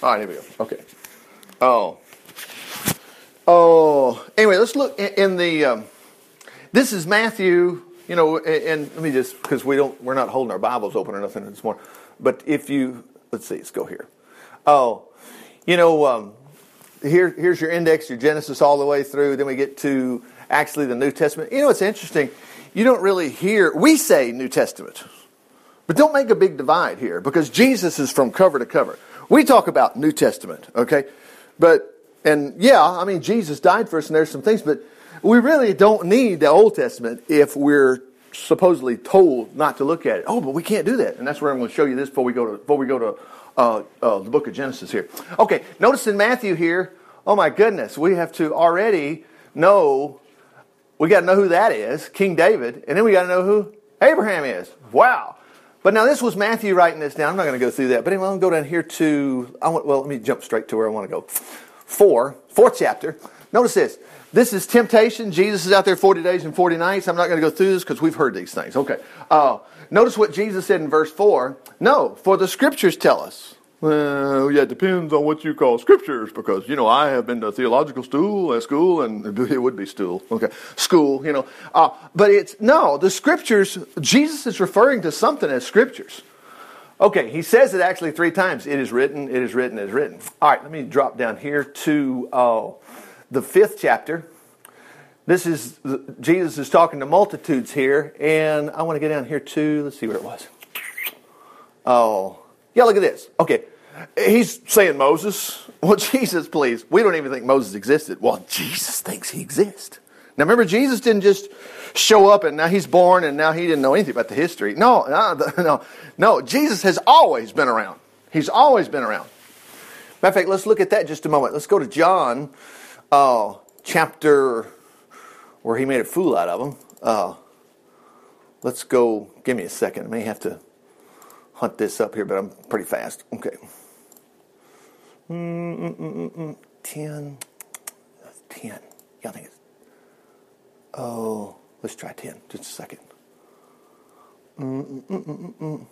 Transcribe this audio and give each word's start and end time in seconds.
All 0.00 0.10
right, 0.10 0.20
here 0.20 0.28
we 0.28 0.34
go. 0.34 0.42
Okay. 0.60 0.80
Oh. 1.60 1.98
Oh. 3.48 4.24
Anyway, 4.36 4.56
let's 4.56 4.76
look 4.76 4.96
in, 4.96 5.36
the. 5.36 5.64
Um, 5.64 5.84
this 6.70 6.92
is 6.92 7.04
Matthew. 7.04 7.82
You 8.06 8.14
know, 8.14 8.38
and, 8.38 8.46
and 8.46 8.94
let 8.94 9.02
me 9.02 9.10
just 9.10 9.42
because 9.42 9.64
we 9.64 9.74
don't, 9.74 10.00
we're 10.02 10.14
not 10.14 10.28
holding 10.28 10.52
our 10.52 10.58
Bibles 10.58 10.94
open 10.94 11.16
or 11.16 11.20
nothing 11.20 11.44
this 11.46 11.64
morning. 11.64 11.82
But 12.20 12.44
if 12.46 12.70
you, 12.70 13.04
let's 13.32 13.46
see, 13.46 13.56
let's 13.56 13.72
go 13.72 13.86
here. 13.86 14.08
Oh, 14.66 15.08
you 15.66 15.76
know, 15.76 16.06
um, 16.06 16.32
here, 17.02 17.30
here's 17.30 17.60
your 17.60 17.70
index, 17.70 18.08
your 18.08 18.18
Genesis 18.18 18.62
all 18.62 18.78
the 18.78 18.86
way 18.86 19.02
through. 19.02 19.36
Then 19.36 19.46
we 19.46 19.56
get 19.56 19.78
to 19.78 20.24
actually 20.48 20.86
the 20.86 20.94
New 20.94 21.10
Testament. 21.10 21.52
You 21.52 21.62
know, 21.62 21.70
it's 21.70 21.82
interesting. 21.82 22.30
You 22.72 22.84
don't 22.84 23.02
really 23.02 23.30
hear, 23.30 23.74
we 23.74 23.96
say 23.96 24.30
New 24.30 24.48
Testament, 24.48 25.04
but 25.88 25.96
don't 25.96 26.14
make 26.14 26.30
a 26.30 26.36
big 26.36 26.56
divide 26.56 26.98
here 26.98 27.20
because 27.20 27.50
Jesus 27.50 27.98
is 27.98 28.12
from 28.12 28.30
cover 28.30 28.60
to 28.60 28.66
cover. 28.66 28.96
We 29.28 29.44
talk 29.44 29.68
about 29.68 29.96
New 29.96 30.12
Testament, 30.12 30.66
okay? 30.74 31.04
But, 31.58 31.94
and 32.24 32.54
yeah, 32.62 32.82
I 32.82 33.04
mean, 33.04 33.20
Jesus 33.20 33.60
died 33.60 33.88
for 33.88 33.98
us 33.98 34.06
and 34.06 34.16
there's 34.16 34.30
some 34.30 34.42
things, 34.42 34.62
but 34.62 34.80
we 35.22 35.38
really 35.38 35.74
don't 35.74 36.06
need 36.06 36.40
the 36.40 36.48
Old 36.48 36.74
Testament 36.74 37.24
if 37.28 37.56
we're 37.56 38.02
supposedly 38.32 38.96
told 38.96 39.56
not 39.56 39.78
to 39.78 39.84
look 39.84 40.06
at 40.06 40.18
it. 40.18 40.24
Oh, 40.26 40.40
but 40.40 40.50
we 40.50 40.62
can't 40.62 40.86
do 40.86 40.96
that. 40.98 41.16
And 41.16 41.26
that's 41.26 41.42
where 41.42 41.50
I'm 41.50 41.58
going 41.58 41.68
to 41.68 41.74
show 41.74 41.84
you 41.84 41.96
this 41.96 42.08
before 42.08 42.24
we 42.24 42.32
go 42.32 42.52
to, 42.52 42.58
before 42.58 42.76
we 42.78 42.86
go 42.86 42.98
to 42.98 43.18
uh, 43.56 43.82
uh, 44.00 44.18
the 44.20 44.30
book 44.30 44.46
of 44.46 44.54
Genesis 44.54 44.90
here. 44.90 45.08
Okay, 45.38 45.62
notice 45.80 46.06
in 46.06 46.16
Matthew 46.16 46.54
here, 46.54 46.94
oh 47.26 47.36
my 47.36 47.50
goodness, 47.50 47.98
we 47.98 48.14
have 48.14 48.32
to 48.32 48.54
already 48.54 49.24
know, 49.54 50.20
we 50.98 51.08
got 51.08 51.20
to 51.20 51.26
know 51.26 51.34
who 51.34 51.48
that 51.48 51.72
is, 51.72 52.08
King 52.08 52.36
David, 52.36 52.84
and 52.86 52.96
then 52.96 53.04
we 53.04 53.12
got 53.12 53.22
to 53.22 53.28
know 53.28 53.42
who 53.42 53.74
Abraham 54.00 54.44
is. 54.44 54.70
Wow. 54.92 55.36
But 55.88 55.94
now 55.94 56.04
this 56.04 56.20
was 56.20 56.36
Matthew 56.36 56.74
writing 56.74 57.00
this 57.00 57.14
down. 57.14 57.30
I'm 57.30 57.36
not 57.38 57.44
going 57.44 57.58
to 57.58 57.64
go 57.64 57.70
through 57.70 57.88
that. 57.88 58.04
But 58.04 58.12
anyway, 58.12 58.28
I'm 58.28 58.38
going 58.38 58.40
to 58.40 58.46
go 58.46 58.50
down 58.50 58.64
here 58.68 58.82
to, 58.82 59.56
I 59.62 59.70
want, 59.70 59.86
well, 59.86 60.00
let 60.00 60.06
me 60.06 60.18
jump 60.18 60.44
straight 60.44 60.68
to 60.68 60.76
where 60.76 60.86
I 60.86 60.92
want 60.92 61.08
to 61.08 61.10
go. 61.10 61.22
Four, 61.22 62.36
fourth 62.48 62.76
chapter. 62.78 63.16
Notice 63.54 63.72
this. 63.72 63.98
This 64.30 64.52
is 64.52 64.66
temptation. 64.66 65.32
Jesus 65.32 65.64
is 65.64 65.72
out 65.72 65.86
there 65.86 65.96
40 65.96 66.22
days 66.22 66.44
and 66.44 66.54
40 66.54 66.76
nights. 66.76 67.08
I'm 67.08 67.16
not 67.16 67.28
going 67.28 67.40
to 67.40 67.40
go 67.40 67.48
through 67.48 67.72
this 67.72 67.84
because 67.84 68.02
we've 68.02 68.16
heard 68.16 68.34
these 68.34 68.52
things. 68.52 68.76
Okay. 68.76 68.98
Uh, 69.30 69.60
notice 69.90 70.18
what 70.18 70.34
Jesus 70.34 70.66
said 70.66 70.82
in 70.82 70.90
verse 70.90 71.10
4. 71.10 71.56
No, 71.80 72.16
for 72.16 72.36
the 72.36 72.48
scriptures 72.48 72.94
tell 72.94 73.22
us. 73.22 73.54
Well, 73.80 74.50
yeah, 74.50 74.62
it 74.62 74.68
depends 74.68 75.12
on 75.12 75.24
what 75.24 75.44
you 75.44 75.54
call 75.54 75.78
scriptures 75.78 76.32
because, 76.32 76.68
you 76.68 76.74
know, 76.74 76.88
I 76.88 77.10
have 77.10 77.26
been 77.26 77.40
to 77.42 77.52
theological 77.52 78.02
school, 78.02 78.52
at 78.52 78.64
school, 78.64 79.02
and 79.02 79.38
it 79.50 79.58
would 79.58 79.76
be 79.76 79.86
stool. 79.86 80.22
Okay. 80.32 80.48
School, 80.74 81.24
you 81.24 81.32
know. 81.32 81.46
Uh, 81.72 81.90
but 82.14 82.32
it's, 82.32 82.56
no, 82.60 82.98
the 82.98 83.10
scriptures, 83.10 83.78
Jesus 84.00 84.48
is 84.48 84.58
referring 84.58 85.02
to 85.02 85.12
something 85.12 85.48
as 85.48 85.64
scriptures. 85.64 86.22
Okay, 87.00 87.30
he 87.30 87.42
says 87.42 87.74
it 87.74 87.80
actually 87.80 88.10
three 88.10 88.32
times. 88.32 88.66
It 88.66 88.80
is 88.80 88.90
written, 88.90 89.28
it 89.28 89.40
is 89.40 89.54
written, 89.54 89.78
it 89.78 89.84
is 89.84 89.92
written. 89.92 90.18
All 90.42 90.50
right, 90.50 90.60
let 90.60 90.72
me 90.72 90.82
drop 90.82 91.16
down 91.16 91.36
here 91.36 91.62
to 91.62 92.28
uh, 92.32 92.70
the 93.30 93.42
fifth 93.42 93.76
chapter. 93.80 94.26
This 95.26 95.46
is, 95.46 95.78
Jesus 96.20 96.58
is 96.58 96.68
talking 96.68 96.98
to 96.98 97.06
multitudes 97.06 97.70
here, 97.70 98.16
and 98.18 98.70
I 98.70 98.82
want 98.82 98.96
to 98.96 99.00
get 99.00 99.10
down 99.10 99.26
here 99.26 99.38
too. 99.38 99.84
Let's 99.84 100.00
see 100.00 100.08
where 100.08 100.16
it 100.16 100.24
was. 100.24 100.48
Oh, 101.86 102.37
yeah, 102.74 102.84
look 102.84 102.96
at 102.96 103.02
this. 103.02 103.28
Okay, 103.40 103.64
he's 104.16 104.60
saying 104.70 104.96
Moses. 104.96 105.64
Well, 105.80 105.94
Jesus, 105.94 106.48
please. 106.48 106.84
We 106.90 107.04
don't 107.04 107.14
even 107.14 107.30
think 107.30 107.44
Moses 107.44 107.74
existed. 107.74 108.20
Well, 108.20 108.44
Jesus 108.48 109.00
thinks 109.00 109.30
he 109.30 109.40
exists. 109.40 110.00
Now, 110.36 110.42
remember, 110.42 110.64
Jesus 110.64 110.98
didn't 110.98 111.20
just 111.20 111.48
show 111.94 112.28
up 112.28 112.42
and 112.42 112.56
now 112.56 112.66
he's 112.66 112.88
born 112.88 113.22
and 113.22 113.36
now 113.36 113.52
he 113.52 113.62
didn't 113.62 113.82
know 113.82 113.94
anything 113.94 114.10
about 114.10 114.26
the 114.26 114.34
history. 114.34 114.74
No, 114.74 115.06
no, 115.08 115.62
no, 115.62 115.84
no. 116.16 116.40
Jesus 116.40 116.82
has 116.82 116.98
always 117.06 117.52
been 117.52 117.68
around. 117.68 118.00
He's 118.32 118.48
always 118.48 118.88
been 118.88 119.04
around. 119.04 119.28
Matter 120.20 120.30
of 120.30 120.34
fact, 120.34 120.48
let's 120.48 120.66
look 120.66 120.80
at 120.80 120.90
that 120.90 121.06
just 121.06 121.26
a 121.26 121.28
moment. 121.28 121.52
Let's 121.52 121.68
go 121.68 121.78
to 121.78 121.86
John 121.86 122.50
uh, 123.12 123.54
chapter 123.84 124.66
where 125.62 125.78
he 125.78 125.84
made 125.84 126.00
a 126.00 126.04
fool 126.04 126.36
out 126.36 126.48
of 126.48 126.60
him. 126.60 126.76
Uh, 127.00 127.34
let's 128.64 128.82
go. 128.82 129.30
Give 129.44 129.56
me 129.56 129.62
a 129.62 129.68
second. 129.68 130.06
I 130.06 130.08
may 130.08 130.22
have 130.22 130.40
to 130.40 130.58
hunt 131.58 131.76
this 131.76 132.00
up 132.00 132.14
here, 132.14 132.24
but 132.24 132.38
I'm 132.38 132.50
pretty 132.68 132.84
fast. 132.84 133.24
Okay. 133.32 133.56
Mm-mm-mm-mm. 135.28 136.56
10. 136.84 137.38
10. 138.48 138.78
Yeah, 139.22 139.28
I 139.28 139.32
think 139.32 139.46
it's. 139.46 139.56
Oh, 140.94 141.56
let's 141.82 141.96
try 141.96 142.12
10. 142.12 142.36
Just 142.48 142.62
a 142.62 142.66
second. 142.66 143.00
Mm-mm-mm-mm-mm. 144.58 145.86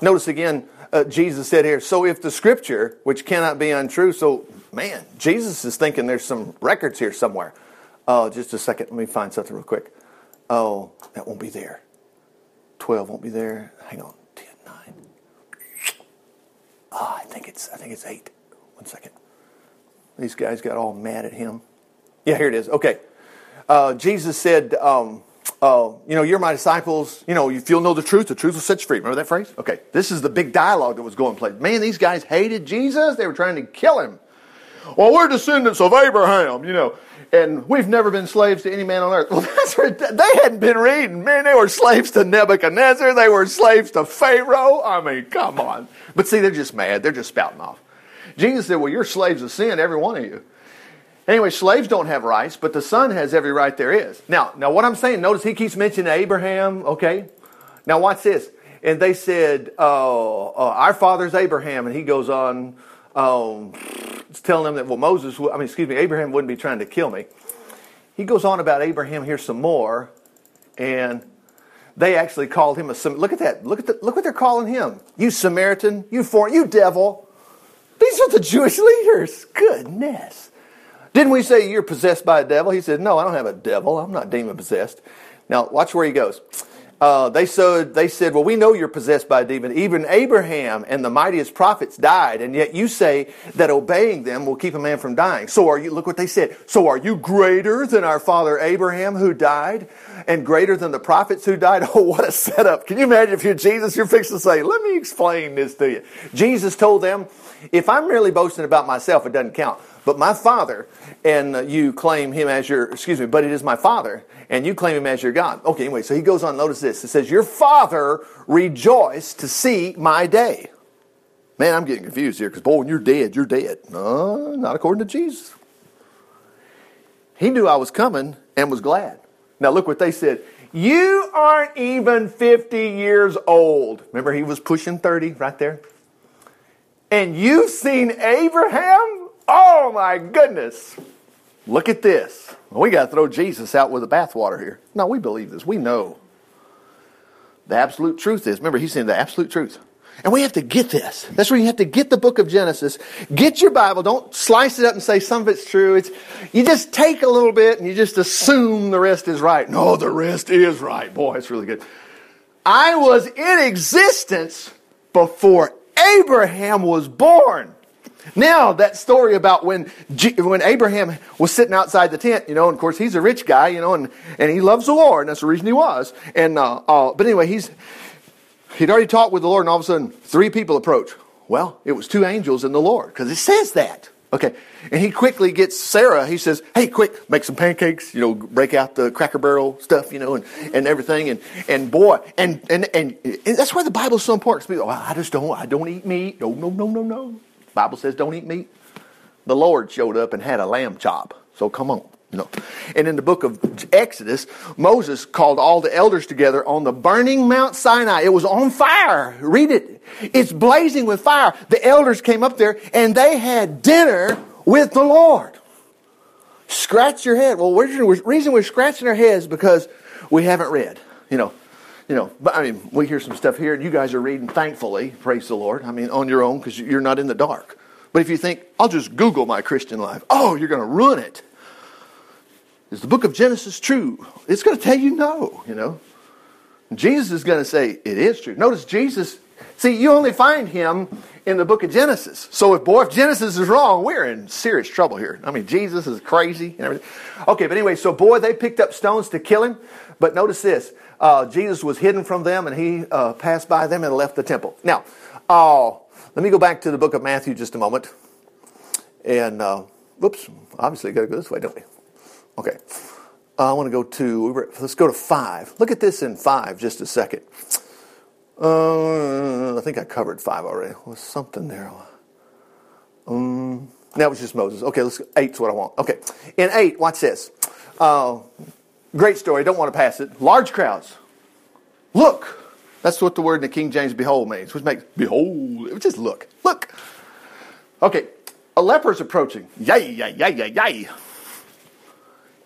Notice 0.00 0.28
again, 0.28 0.68
uh, 0.92 1.02
Jesus 1.04 1.48
said 1.48 1.64
here, 1.64 1.80
so 1.80 2.04
if 2.04 2.22
the 2.22 2.30
scripture, 2.30 2.98
which 3.02 3.26
cannot 3.26 3.58
be 3.58 3.72
untrue, 3.72 4.12
so 4.12 4.46
man, 4.72 5.04
Jesus 5.18 5.64
is 5.64 5.76
thinking 5.76 6.06
there's 6.06 6.24
some 6.24 6.54
records 6.60 7.00
here 7.00 7.12
somewhere. 7.12 7.52
Oh, 8.06 8.30
just 8.30 8.52
a 8.54 8.58
second. 8.58 8.86
Let 8.86 8.94
me 8.96 9.06
find 9.06 9.32
something 9.32 9.54
real 9.54 9.64
quick. 9.64 9.92
Oh, 10.48 10.92
that 11.14 11.26
won't 11.26 11.40
be 11.40 11.50
there. 11.50 11.82
12 12.80 13.08
won't 13.08 13.22
be 13.22 13.28
there. 13.28 13.72
Hang 13.86 14.02
on. 14.02 14.14
10, 14.34 14.46
9. 14.66 14.74
Oh, 16.92 17.16
I 17.18 17.24
think 17.24 17.46
it's 17.46 17.68
I 17.72 17.76
think 17.76 17.92
it's 17.92 18.04
8. 18.04 18.30
One 18.74 18.86
second. 18.86 19.12
These 20.18 20.34
guys 20.34 20.60
got 20.60 20.76
all 20.76 20.92
mad 20.92 21.24
at 21.24 21.32
him. 21.32 21.62
Yeah, 22.26 22.36
here 22.36 22.48
it 22.48 22.54
is. 22.54 22.68
Okay. 22.68 22.98
Uh, 23.68 23.94
Jesus 23.94 24.36
said, 24.36 24.74
um, 24.74 25.22
uh, 25.62 25.92
you 26.08 26.16
know, 26.16 26.22
you're 26.22 26.38
my 26.38 26.52
disciples. 26.52 27.24
You 27.28 27.34
know, 27.34 27.50
if 27.50 27.70
you'll 27.70 27.80
know 27.80 27.94
the 27.94 28.02
truth, 28.02 28.26
the 28.26 28.34
truth 28.34 28.54
will 28.54 28.60
set 28.60 28.80
you 28.80 28.86
free. 28.86 28.98
Remember 28.98 29.16
that 29.16 29.28
phrase? 29.28 29.52
Okay. 29.56 29.80
This 29.92 30.10
is 30.10 30.20
the 30.22 30.28
big 30.28 30.52
dialogue 30.52 30.96
that 30.96 31.02
was 31.02 31.14
going 31.14 31.36
place. 31.36 31.54
Man, 31.60 31.80
these 31.80 31.98
guys 31.98 32.24
hated 32.24 32.66
Jesus. 32.66 33.16
They 33.16 33.26
were 33.26 33.32
trying 33.32 33.56
to 33.56 33.62
kill 33.62 34.00
him. 34.00 34.18
Well, 34.96 35.12
we're 35.12 35.28
descendants 35.28 35.80
of 35.80 35.92
Abraham, 35.92 36.64
you 36.64 36.72
know, 36.72 36.96
and 37.32 37.68
we've 37.68 37.88
never 37.88 38.10
been 38.10 38.26
slaves 38.26 38.62
to 38.64 38.72
any 38.72 38.82
man 38.82 39.02
on 39.02 39.12
earth. 39.12 39.30
Well, 39.30 39.40
that's 39.56 39.74
they 39.74 40.40
hadn't 40.42 40.58
been 40.58 40.78
reading. 40.78 41.24
Man, 41.24 41.44
they 41.44 41.54
were 41.54 41.68
slaves 41.68 42.10
to 42.12 42.24
Nebuchadnezzar. 42.24 43.14
They 43.14 43.28
were 43.28 43.46
slaves 43.46 43.92
to 43.92 44.04
Pharaoh. 44.04 44.82
I 44.82 45.00
mean, 45.00 45.26
come 45.26 45.60
on. 45.60 45.88
But 46.14 46.26
see, 46.26 46.40
they're 46.40 46.50
just 46.50 46.74
mad. 46.74 47.02
They're 47.02 47.12
just 47.12 47.28
spouting 47.28 47.60
off. 47.60 47.80
Jesus 48.36 48.66
said, 48.66 48.76
well, 48.76 48.90
you're 48.90 49.04
slaves 49.04 49.42
of 49.42 49.50
sin, 49.50 49.78
every 49.78 49.96
one 49.96 50.16
of 50.16 50.24
you. 50.24 50.42
Anyway, 51.28 51.50
slaves 51.50 51.86
don't 51.86 52.06
have 52.06 52.24
rights, 52.24 52.56
but 52.56 52.72
the 52.72 52.82
son 52.82 53.10
has 53.10 53.34
every 53.34 53.52
right 53.52 53.76
there 53.76 53.92
is. 53.92 54.20
Now, 54.28 54.52
now 54.56 54.72
what 54.72 54.84
I'm 54.84 54.96
saying, 54.96 55.20
notice 55.20 55.42
he 55.42 55.54
keeps 55.54 55.76
mentioning 55.76 56.12
Abraham, 56.12 56.84
okay? 56.84 57.28
Now 57.86 58.00
watch 58.00 58.22
this. 58.22 58.50
And 58.82 58.98
they 59.00 59.14
said, 59.14 59.70
uh, 59.78 60.46
uh, 60.46 60.52
our 60.54 60.94
father's 60.94 61.34
Abraham. 61.34 61.86
And 61.86 61.94
he 61.94 62.02
goes 62.02 62.30
on, 62.30 62.76
um, 63.14 63.74
telling 64.38 64.64
them 64.64 64.74
that, 64.76 64.86
well, 64.86 64.98
Moses, 64.98 65.40
I 65.40 65.54
mean, 65.54 65.62
excuse 65.62 65.88
me, 65.88 65.96
Abraham 65.96 66.30
wouldn't 66.30 66.48
be 66.48 66.56
trying 66.56 66.78
to 66.78 66.86
kill 66.86 67.10
me. 67.10 67.24
He 68.16 68.24
goes 68.24 68.44
on 68.44 68.60
about 68.60 68.82
Abraham 68.82 69.24
here 69.24 69.38
some 69.38 69.60
more, 69.60 70.10
and 70.78 71.24
they 71.96 72.16
actually 72.16 72.46
called 72.46 72.78
him 72.78 72.90
a, 72.90 73.08
look 73.08 73.32
at 73.32 73.38
that, 73.40 73.66
look 73.66 73.80
at 73.80 73.86
the, 73.86 73.98
look 74.02 74.14
what 74.14 74.22
they're 74.22 74.32
calling 74.32 74.72
him. 74.72 75.00
You 75.16 75.30
Samaritan, 75.30 76.04
you 76.10 76.22
foreign, 76.22 76.54
you 76.54 76.66
devil. 76.66 77.28
These 77.98 78.20
are 78.20 78.28
the 78.30 78.40
Jewish 78.40 78.78
leaders. 78.78 79.46
Goodness. 79.46 80.50
Didn't 81.12 81.32
we 81.32 81.42
say 81.42 81.70
you're 81.70 81.82
possessed 81.82 82.24
by 82.24 82.40
a 82.40 82.44
devil? 82.44 82.72
He 82.72 82.80
said, 82.80 83.00
No, 83.00 83.18
I 83.18 83.24
don't 83.24 83.34
have 83.34 83.46
a 83.46 83.52
devil. 83.52 83.98
I'm 83.98 84.12
not 84.12 84.30
demon 84.30 84.56
possessed. 84.56 85.00
Now, 85.48 85.68
watch 85.68 85.94
where 85.94 86.06
he 86.06 86.12
goes. 86.12 86.40
Uh, 87.00 87.30
they, 87.30 87.46
said, 87.46 87.94
they 87.94 88.08
said, 88.08 88.34
Well, 88.34 88.44
we 88.44 88.56
know 88.56 88.74
you're 88.74 88.86
possessed 88.86 89.26
by 89.26 89.40
a 89.40 89.44
demon. 89.44 89.72
Even 89.72 90.04
Abraham 90.06 90.84
and 90.86 91.02
the 91.02 91.08
mightiest 91.08 91.54
prophets 91.54 91.96
died, 91.96 92.42
and 92.42 92.54
yet 92.54 92.74
you 92.74 92.88
say 92.88 93.32
that 93.54 93.70
obeying 93.70 94.24
them 94.24 94.44
will 94.44 94.56
keep 94.56 94.74
a 94.74 94.78
man 94.78 94.98
from 94.98 95.14
dying. 95.14 95.48
So 95.48 95.68
are 95.68 95.78
you, 95.78 95.92
look 95.92 96.06
what 96.06 96.18
they 96.18 96.26
said. 96.26 96.58
So 96.66 96.88
are 96.88 96.98
you 96.98 97.16
greater 97.16 97.86
than 97.86 98.04
our 98.04 98.20
father 98.20 98.58
Abraham 98.58 99.14
who 99.14 99.32
died, 99.32 99.88
and 100.28 100.44
greater 100.44 100.76
than 100.76 100.90
the 100.90 101.00
prophets 101.00 101.44
who 101.44 101.56
died? 101.56 101.88
Oh, 101.92 102.02
what 102.02 102.28
a 102.28 102.30
setup. 102.30 102.86
Can 102.86 102.98
you 102.98 103.04
imagine 103.04 103.34
if 103.34 103.42
you're 103.42 103.54
Jesus, 103.54 103.96
you're 103.96 104.06
fixing 104.06 104.36
to 104.36 104.40
say, 104.40 104.62
Let 104.62 104.82
me 104.82 104.96
explain 104.96 105.54
this 105.54 105.74
to 105.76 105.90
you. 105.90 106.02
Jesus 106.34 106.76
told 106.76 107.02
them, 107.02 107.26
If 107.72 107.88
I'm 107.88 108.08
merely 108.08 108.30
boasting 108.30 108.64
about 108.64 108.86
myself, 108.86 109.24
it 109.24 109.32
doesn't 109.32 109.54
count. 109.54 109.80
But 110.04 110.18
my 110.18 110.32
father, 110.32 110.88
and 111.24 111.54
uh, 111.54 111.62
you 111.62 111.92
claim 111.92 112.32
him 112.32 112.48
as 112.48 112.68
your, 112.68 112.90
excuse 112.90 113.20
me, 113.20 113.26
but 113.26 113.44
it 113.44 113.50
is 113.50 113.62
my 113.62 113.76
father, 113.76 114.24
and 114.48 114.66
you 114.66 114.74
claim 114.74 114.96
him 114.96 115.06
as 115.06 115.22
your 115.22 115.32
God. 115.32 115.64
Okay, 115.64 115.84
anyway, 115.84 116.02
so 116.02 116.14
he 116.14 116.22
goes 116.22 116.42
on, 116.42 116.56
notice 116.56 116.80
this. 116.80 117.04
It 117.04 117.08
says, 117.08 117.30
Your 117.30 117.42
father 117.42 118.20
rejoiced 118.46 119.38
to 119.40 119.48
see 119.48 119.94
my 119.98 120.26
day. 120.26 120.70
Man, 121.58 121.74
I'm 121.74 121.84
getting 121.84 122.04
confused 122.04 122.38
here 122.38 122.48
because, 122.48 122.62
boy, 122.62 122.76
when 122.76 122.88
you're 122.88 122.98
dead, 122.98 123.36
you're 123.36 123.44
dead. 123.44 123.78
No, 123.90 124.54
not 124.54 124.74
according 124.74 125.06
to 125.06 125.12
Jesus. 125.12 125.54
He 127.36 127.50
knew 127.50 127.66
I 127.66 127.76
was 127.76 127.90
coming 127.90 128.36
and 128.56 128.70
was 128.70 128.80
glad. 128.80 129.20
Now, 129.60 129.70
look 129.70 129.86
what 129.86 129.98
they 129.98 130.10
said. 130.10 130.42
You 130.72 131.30
aren't 131.34 131.76
even 131.76 132.28
50 132.28 132.76
years 132.76 133.36
old. 133.46 134.02
Remember, 134.12 134.32
he 134.32 134.42
was 134.42 134.60
pushing 134.60 134.98
30 134.98 135.32
right 135.32 135.58
there. 135.58 135.80
And 137.10 137.36
you've 137.36 137.70
seen 137.70 138.12
Abraham? 138.12 139.19
Oh 139.52 139.90
my 139.92 140.16
goodness. 140.18 140.94
Look 141.66 141.88
at 141.88 142.02
this. 142.02 142.54
We 142.70 142.90
got 142.90 143.06
to 143.06 143.10
throw 143.10 143.26
Jesus 143.26 143.74
out 143.74 143.90
with 143.90 144.02
the 144.02 144.08
bathwater 144.08 144.60
here. 144.60 144.78
No, 144.94 145.08
we 145.08 145.18
believe 145.18 145.50
this. 145.50 145.66
We 145.66 145.76
know. 145.76 146.18
The 147.66 147.74
absolute 147.74 148.18
truth 148.18 148.46
is, 148.46 148.58
remember, 148.58 148.78
he's 148.78 148.92
saying 148.92 149.06
the 149.06 149.16
absolute 149.16 149.50
truth. 149.50 149.78
And 150.22 150.32
we 150.32 150.42
have 150.42 150.52
to 150.52 150.62
get 150.62 150.90
this. 150.90 151.26
That's 151.32 151.50
where 151.50 151.58
you 151.58 151.66
have 151.66 151.76
to 151.76 151.84
get 151.84 152.10
the 152.10 152.16
book 152.16 152.38
of 152.38 152.46
Genesis. 152.46 152.98
Get 153.34 153.60
your 153.60 153.72
Bible. 153.72 154.04
Don't 154.04 154.32
slice 154.32 154.78
it 154.78 154.84
up 154.84 154.92
and 154.92 155.02
say 155.02 155.18
some 155.18 155.42
of 155.42 155.48
it's 155.48 155.68
true. 155.68 155.96
It's, 155.96 156.10
you 156.52 156.64
just 156.64 156.92
take 156.92 157.22
a 157.22 157.28
little 157.28 157.52
bit 157.52 157.80
and 157.80 157.88
you 157.88 157.94
just 157.94 158.18
assume 158.18 158.92
the 158.92 159.00
rest 159.00 159.26
is 159.26 159.40
right. 159.40 159.68
No, 159.68 159.96
the 159.96 160.10
rest 160.10 160.48
is 160.48 160.78
right. 160.78 161.12
Boy, 161.12 161.34
it's 161.34 161.50
really 161.50 161.66
good. 161.66 161.82
I 162.64 162.94
was 162.96 163.26
in 163.26 163.58
existence 163.60 164.72
before 165.12 165.74
Abraham 166.18 166.82
was 166.82 167.08
born. 167.08 167.74
Now, 168.34 168.72
that 168.74 168.96
story 168.96 169.34
about 169.34 169.64
when, 169.64 169.90
G- 170.14 170.40
when 170.40 170.62
Abraham 170.62 171.16
was 171.38 171.52
sitting 171.52 171.74
outside 171.74 172.10
the 172.10 172.18
tent, 172.18 172.48
you 172.48 172.54
know, 172.54 172.68
and 172.68 172.74
of 172.74 172.80
course 172.80 172.98
he's 172.98 173.14
a 173.14 173.20
rich 173.20 173.46
guy, 173.46 173.68
you 173.68 173.80
know, 173.80 173.94
and, 173.94 174.10
and 174.38 174.50
he 174.50 174.60
loves 174.60 174.86
the 174.86 174.94
Lord, 174.94 175.22
and 175.22 175.30
that's 175.30 175.40
the 175.40 175.46
reason 175.46 175.66
he 175.66 175.72
was. 175.72 176.12
And, 176.34 176.58
uh, 176.58 176.82
uh, 176.86 177.12
but 177.14 177.26
anyway, 177.26 177.46
he's, 177.46 177.70
he'd 178.76 178.90
already 178.90 179.06
talked 179.06 179.32
with 179.32 179.42
the 179.42 179.48
Lord, 179.48 179.62
and 179.62 179.68
all 179.68 179.76
of 179.76 179.82
a 179.82 179.84
sudden, 179.84 180.10
three 180.10 180.50
people 180.50 180.76
approach. 180.76 181.10
Well, 181.48 181.80
it 181.84 181.92
was 181.92 182.06
two 182.06 182.24
angels 182.24 182.62
and 182.64 182.74
the 182.74 182.80
Lord, 182.80 183.08
because 183.08 183.30
it 183.30 183.36
says 183.36 183.72
that. 183.72 184.08
Okay. 184.32 184.54
And 184.92 185.00
he 185.00 185.10
quickly 185.10 185.50
gets 185.50 185.78
Sarah. 185.78 186.26
He 186.26 186.38
says, 186.38 186.62
Hey, 186.74 186.86
quick, 186.86 187.28
make 187.28 187.42
some 187.42 187.56
pancakes, 187.56 188.14
you 188.14 188.20
know, 188.20 188.34
break 188.34 188.74
out 188.74 188.94
the 188.94 189.10
cracker 189.10 189.38
barrel 189.38 189.78
stuff, 189.80 190.12
you 190.12 190.20
know, 190.20 190.36
and, 190.36 190.44
and 190.72 190.86
everything. 190.86 191.30
And, 191.30 191.40
and 191.68 191.90
boy, 191.90 192.18
and, 192.38 192.64
and, 192.70 192.88
and, 192.94 193.16
and 193.24 193.56
that's 193.56 193.74
why 193.74 193.82
the 193.82 193.90
Bible's 193.90 194.22
so 194.22 194.34
important. 194.34 194.68
People, 194.68 194.86
well, 194.86 195.02
I 195.04 195.14
just 195.14 195.32
don't, 195.32 195.50
I 195.50 195.66
don't 195.66 195.88
eat 195.88 196.06
meat. 196.06 196.40
No, 196.40 196.52
no, 196.52 196.70
no, 196.70 196.86
no, 196.86 197.02
no. 197.02 197.40
Bible 197.74 197.96
says 197.96 198.14
don't 198.14 198.34
eat 198.34 198.46
meat. 198.46 198.68
The 199.46 199.56
Lord 199.56 199.90
showed 199.90 200.16
up 200.16 200.32
and 200.32 200.42
had 200.42 200.60
a 200.60 200.66
lamb 200.66 200.96
chop. 200.96 201.34
So 201.56 201.68
come 201.68 201.90
on. 201.90 202.02
No. 202.32 202.48
And 202.94 203.08
in 203.08 203.16
the 203.16 203.22
book 203.22 203.42
of 203.42 203.58
Exodus, 203.92 204.46
Moses 204.76 205.24
called 205.26 205.58
all 205.58 205.80
the 205.80 205.94
elders 205.94 206.26
together 206.26 206.64
on 206.64 206.84
the 206.84 206.92
burning 206.92 207.48
Mount 207.48 207.74
Sinai. 207.74 208.22
It 208.22 208.32
was 208.32 208.44
on 208.44 208.70
fire. 208.70 209.36
Read 209.40 209.70
it. 209.70 210.02
It's 210.20 210.52
blazing 210.52 211.06
with 211.06 211.20
fire. 211.22 211.54
The 211.70 211.84
elders 211.84 212.20
came 212.20 212.44
up 212.44 212.56
there 212.56 212.78
and 212.94 213.14
they 213.14 213.38
had 213.38 213.82
dinner 213.82 214.38
with 214.64 214.92
the 214.92 215.02
Lord. 215.02 215.58
Scratch 216.68 217.26
your 217.26 217.34
head. 217.34 217.58
Well, 217.58 217.74
the 217.74 218.22
reason 218.24 218.52
we're 218.52 218.62
scratching 218.62 219.08
our 219.08 219.14
heads 219.14 219.48
because 219.48 219.88
we 220.30 220.44
haven't 220.44 220.70
read. 220.70 221.00
You 221.30 221.38
know, 221.38 221.52
you 222.10 222.16
know, 222.16 222.28
but 222.40 222.56
I 222.56 222.64
mean, 222.64 222.88
we 222.90 223.06
hear 223.06 223.20
some 223.20 223.36
stuff 223.36 223.56
here, 223.56 223.72
and 223.72 223.84
you 223.84 223.88
guys 223.88 224.14
are 224.14 224.20
reading, 224.20 224.48
thankfully, 224.48 225.10
praise 225.20 225.46
the 225.46 225.54
Lord. 225.54 225.84
I 225.84 225.92
mean, 225.92 226.10
on 226.10 226.28
your 226.28 226.42
own 226.42 226.58
because 226.58 226.76
you're 226.76 227.00
not 227.00 227.20
in 227.20 227.28
the 227.28 227.36
dark. 227.36 227.78
But 228.12 228.20
if 228.20 228.28
you 228.28 228.36
think, 228.36 228.64
I'll 228.80 228.88
just 228.88 229.14
Google 229.14 229.46
my 229.46 229.62
Christian 229.62 230.00
life, 230.00 230.24
oh, 230.28 230.56
you're 230.56 230.66
going 230.66 230.80
to 230.80 230.86
ruin 230.86 231.20
it. 231.20 231.42
Is 232.90 233.00
the 233.00 233.06
book 233.06 233.22
of 233.22 233.32
Genesis 233.32 233.78
true? 233.78 234.26
It's 234.48 234.64
going 234.64 234.76
to 234.76 234.82
tell 234.82 234.98
you 234.98 235.14
no, 235.14 235.62
you 235.68 235.76
know. 235.76 236.00
Jesus 236.92 237.30
is 237.30 237.44
going 237.44 237.60
to 237.60 237.64
say 237.64 237.90
it 237.90 238.18
is 238.18 238.40
true. 238.40 238.56
Notice 238.56 238.84
Jesus, 238.84 239.38
see, 239.76 239.94
you 239.94 240.10
only 240.10 240.32
find 240.32 240.68
him 240.68 241.06
in 241.46 241.58
the 241.58 241.64
book 241.64 241.84
of 241.84 241.92
Genesis. 241.92 242.48
So 242.50 242.74
if 242.74 242.82
boy, 242.82 243.02
if 243.02 243.10
Genesis 243.10 243.56
is 243.56 243.68
wrong, 243.68 244.02
we're 244.02 244.24
in 244.24 244.48
serious 244.48 244.88
trouble 244.88 245.16
here. 245.16 245.38
I 245.44 245.52
mean, 245.52 245.68
Jesus 245.68 246.08
is 246.08 246.20
crazy 246.20 246.74
and 246.76 246.80
everything. 246.80 247.06
Okay, 247.46 247.68
but 247.68 247.76
anyway, 247.76 247.94
so 247.94 248.12
boy, 248.12 248.40
they 248.40 248.52
picked 248.52 248.80
up 248.80 248.92
stones 248.92 249.28
to 249.28 249.38
kill 249.38 249.62
him. 249.62 249.76
But 250.18 250.34
notice 250.34 250.60
this: 250.60 250.92
uh, 251.20 251.46
Jesus 251.46 251.84
was 251.84 251.98
hidden 251.98 252.24
from 252.24 252.42
them, 252.42 252.66
and 252.66 252.76
he 252.76 253.04
uh, 253.10 253.34
passed 253.34 253.68
by 253.68 253.86
them 253.86 254.04
and 254.04 254.14
left 254.14 254.36
the 254.36 254.42
temple. 254.42 254.76
Now, 254.82 255.04
uh, 255.48 255.90
let 256.34 256.42
me 256.42 256.50
go 256.50 256.58
back 256.58 256.80
to 256.82 256.90
the 256.90 256.98
book 256.98 257.14
of 257.14 257.22
Matthew 257.22 257.54
just 257.54 257.74
a 257.74 257.78
moment. 257.78 258.08
And 259.24 259.60
uh, 259.60 259.82
whoops, 260.18 260.48
obviously, 260.78 261.12
got 261.12 261.22
to 261.22 261.26
go 261.26 261.36
this 261.36 261.50
way, 261.50 261.60
don't 261.60 261.76
we? 261.76 261.82
Okay. 262.58 262.78
Uh, 263.58 263.70
I 263.70 263.72
want 263.74 263.86
to 263.86 263.90
go 263.90 264.02
to, 264.02 264.70
let's 264.80 264.94
go 264.94 265.06
to 265.06 265.12
five. 265.12 265.74
Look 265.78 265.90
at 265.90 266.00
this 266.00 266.22
in 266.22 266.36
five 266.36 266.78
just 266.78 267.00
a 267.02 267.06
second. 267.06 267.42
Uh, 268.58 269.76
I 269.76 269.80
think 269.82 269.98
I 269.98 270.04
covered 270.04 270.40
five 270.40 270.64
already. 270.64 270.94
Was 271.04 271.20
something 271.20 271.68
there? 271.68 271.92
Um, 273.26 273.90
that 274.16 274.28
was 274.28 274.40
just 274.40 274.54
Moses. 274.54 274.82
Okay, 274.82 275.02
let's 275.02 275.20
eight's 275.36 275.60
what 275.60 275.70
I 275.70 275.74
want. 275.74 275.96
Okay, 275.98 276.18
in 276.56 276.70
eight, 276.72 276.98
watch 276.98 277.20
this. 277.20 277.50
Uh, 277.98 278.40
great 279.16 279.38
story. 279.38 279.64
Don't 279.64 279.78
want 279.78 279.92
to 279.92 279.96
pass 279.96 280.20
it. 280.20 280.40
Large 280.40 280.72
crowds. 280.72 281.16
Look. 282.14 282.58
That's 283.02 283.22
what 283.22 283.34
the 283.34 283.42
word 283.42 283.56
in 283.56 283.60
the 283.62 283.68
King 283.68 283.90
James 283.90 284.12
"behold" 284.12 284.50
means, 284.50 284.74
which 284.74 284.84
makes 284.84 285.04
"behold." 285.16 285.88
It 285.88 285.98
Just 286.00 286.18
look. 286.18 286.46
Look. 286.64 286.92
Okay, 288.02 288.26
a 288.76 288.82
leper 288.82 289.10
is 289.10 289.20
approaching. 289.20 289.68
Yay! 289.78 290.12
Yay! 290.12 290.34
Yay! 290.36 290.54
Yay! 290.54 290.72
Yay! 290.72 291.08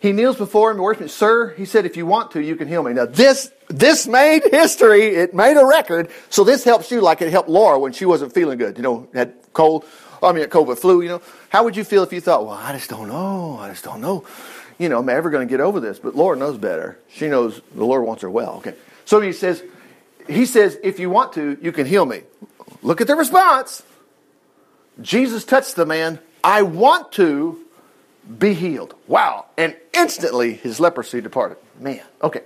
He 0.01 0.13
kneels 0.13 0.37
before 0.37 0.71
him 0.71 0.77
and 0.77 0.85
worships. 0.85 1.15
Sir, 1.15 1.55
he 1.55 1.65
said, 1.65 1.87
if 1.87 1.97
you 1.97 2.05
want 2.05 2.33
to, 2.33 2.43
you 2.43 2.57
can 2.57 2.69
heal 2.69 2.83
me. 2.83 2.93
Now 2.93 3.07
this, 3.07 3.51
this 3.69 4.07
made 4.07 4.43
history. 4.51 5.15
It 5.15 5.33
made 5.33 5.57
a 5.57 5.65
record. 5.65 6.11
So 6.29 6.45
this 6.45 6.63
helps 6.63 6.91
you 6.91 7.01
like 7.01 7.23
it 7.23 7.31
helped 7.31 7.49
Laura 7.49 7.79
when 7.79 7.93
she 7.93 8.05
wasn't 8.05 8.35
feeling 8.35 8.59
good. 8.59 8.77
You 8.77 8.83
know, 8.83 9.09
had 9.15 9.35
cold. 9.55 9.87
I 10.23 10.33
mean, 10.33 10.47
but 10.51 10.79
flu, 10.79 11.01
you 11.01 11.09
know. 11.09 11.23
How 11.49 11.65
would 11.65 11.75
you 11.75 11.85
feel 11.85 12.03
if 12.03 12.13
you 12.13 12.21
thought, 12.21 12.45
well, 12.45 12.55
I 12.55 12.73
just 12.73 12.91
don't 12.91 13.09
know. 13.09 13.57
I 13.59 13.71
just 13.71 13.83
don't 13.83 14.03
know. 14.03 14.27
You 14.79 14.89
know, 14.89 14.99
am 14.99 15.09
I 15.09 15.15
ever 15.15 15.31
going 15.31 15.47
to 15.47 15.51
get 15.51 15.61
over 15.61 15.81
this? 15.81 15.99
But 15.99 16.15
Laura 16.15 16.37
knows 16.37 16.59
better. 16.59 16.99
She 17.09 17.29
knows 17.29 17.61
the 17.75 17.85
Lord 17.85 18.05
wants 18.05 18.23
her 18.23 18.31
well. 18.31 18.57
Okay. 18.57 18.75
So 19.05 19.21
he 19.21 19.33
says, 19.33 19.63
he 20.29 20.47
says, 20.47 20.79
if 20.83 20.99
you 20.99 21.11
want 21.11 21.35
to, 21.35 21.57
you 21.63 21.73
can 21.73 21.87
heal 21.87 22.05
me. 22.05 22.23
Look 22.83 23.01
at 23.01 23.07
the 23.07 23.15
response. 23.15 23.83
Jesus 25.01 25.45
touched 25.45 25.77
the 25.77 25.87
man. 25.87 26.19
I 26.43 26.63
want 26.63 27.13
to 27.13 27.65
be 28.39 28.55
healed. 28.55 28.95
Wow. 29.07 29.47
And 29.57 29.77
instantly 29.93 30.55
his 30.55 30.81
leprosy 30.81 31.21
departed. 31.21 31.59
Man. 31.79 32.03
Okay. 32.23 32.41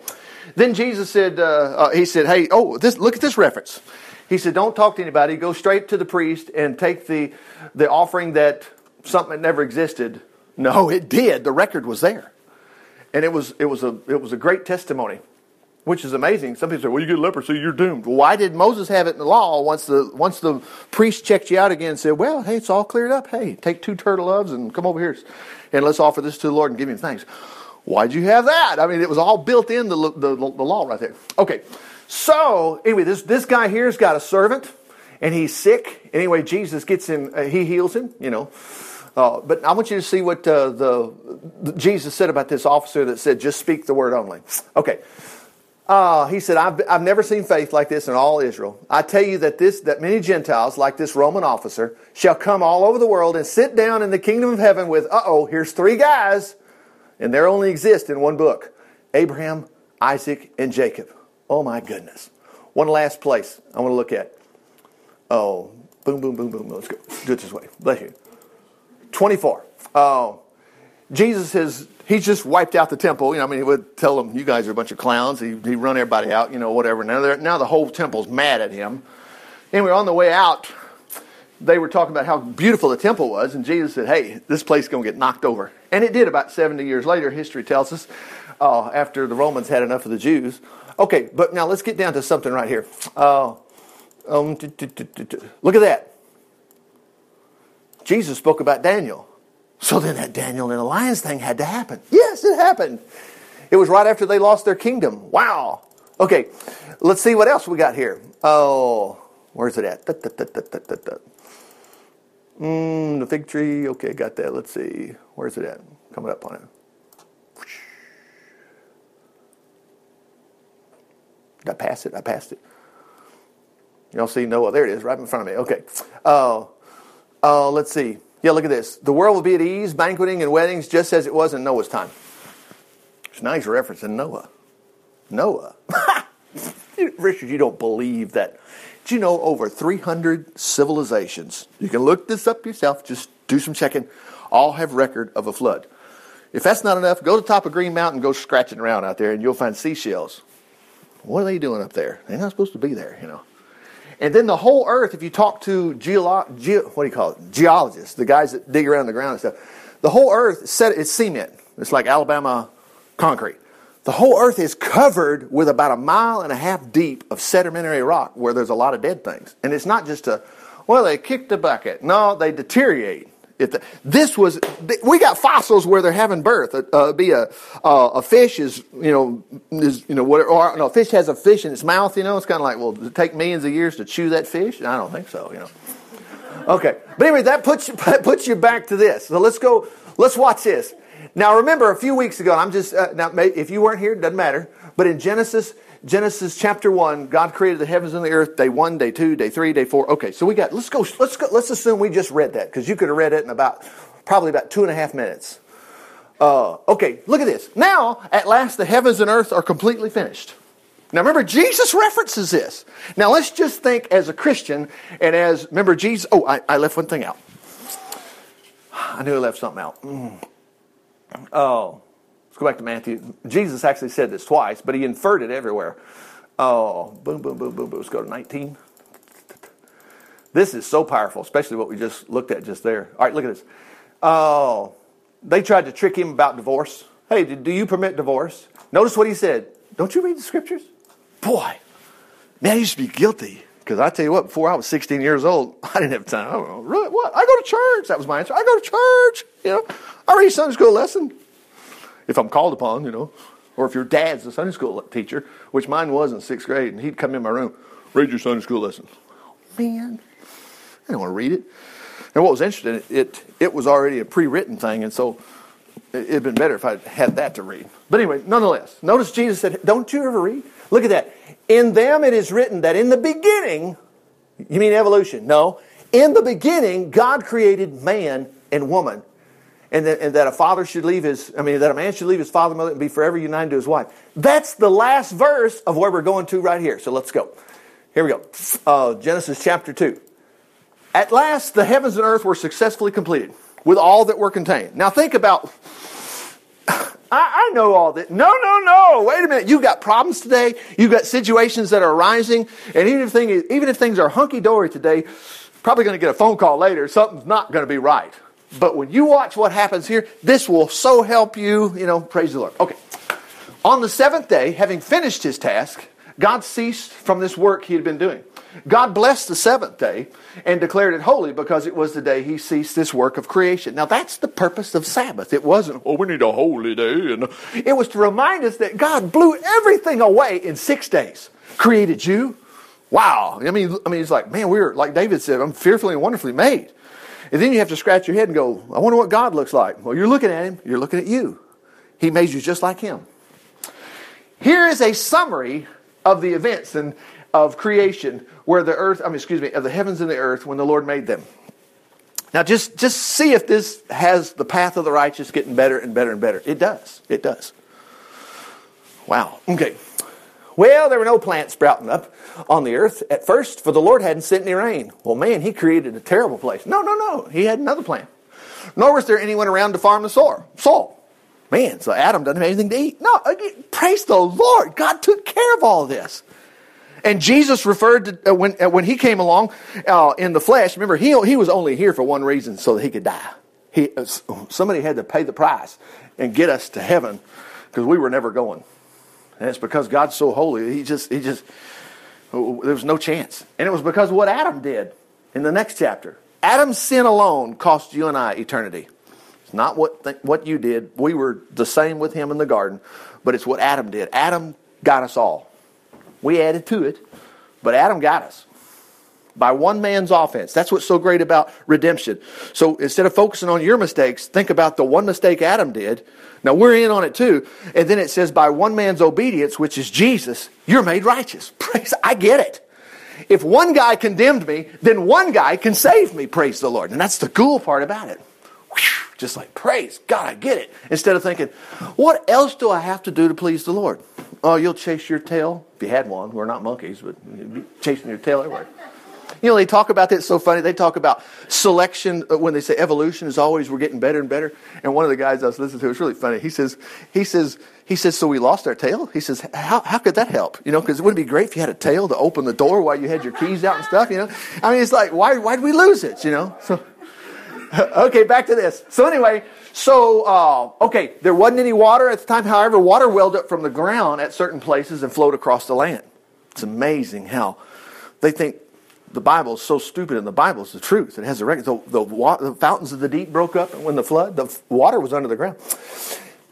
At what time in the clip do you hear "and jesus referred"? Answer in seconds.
377.25-378.25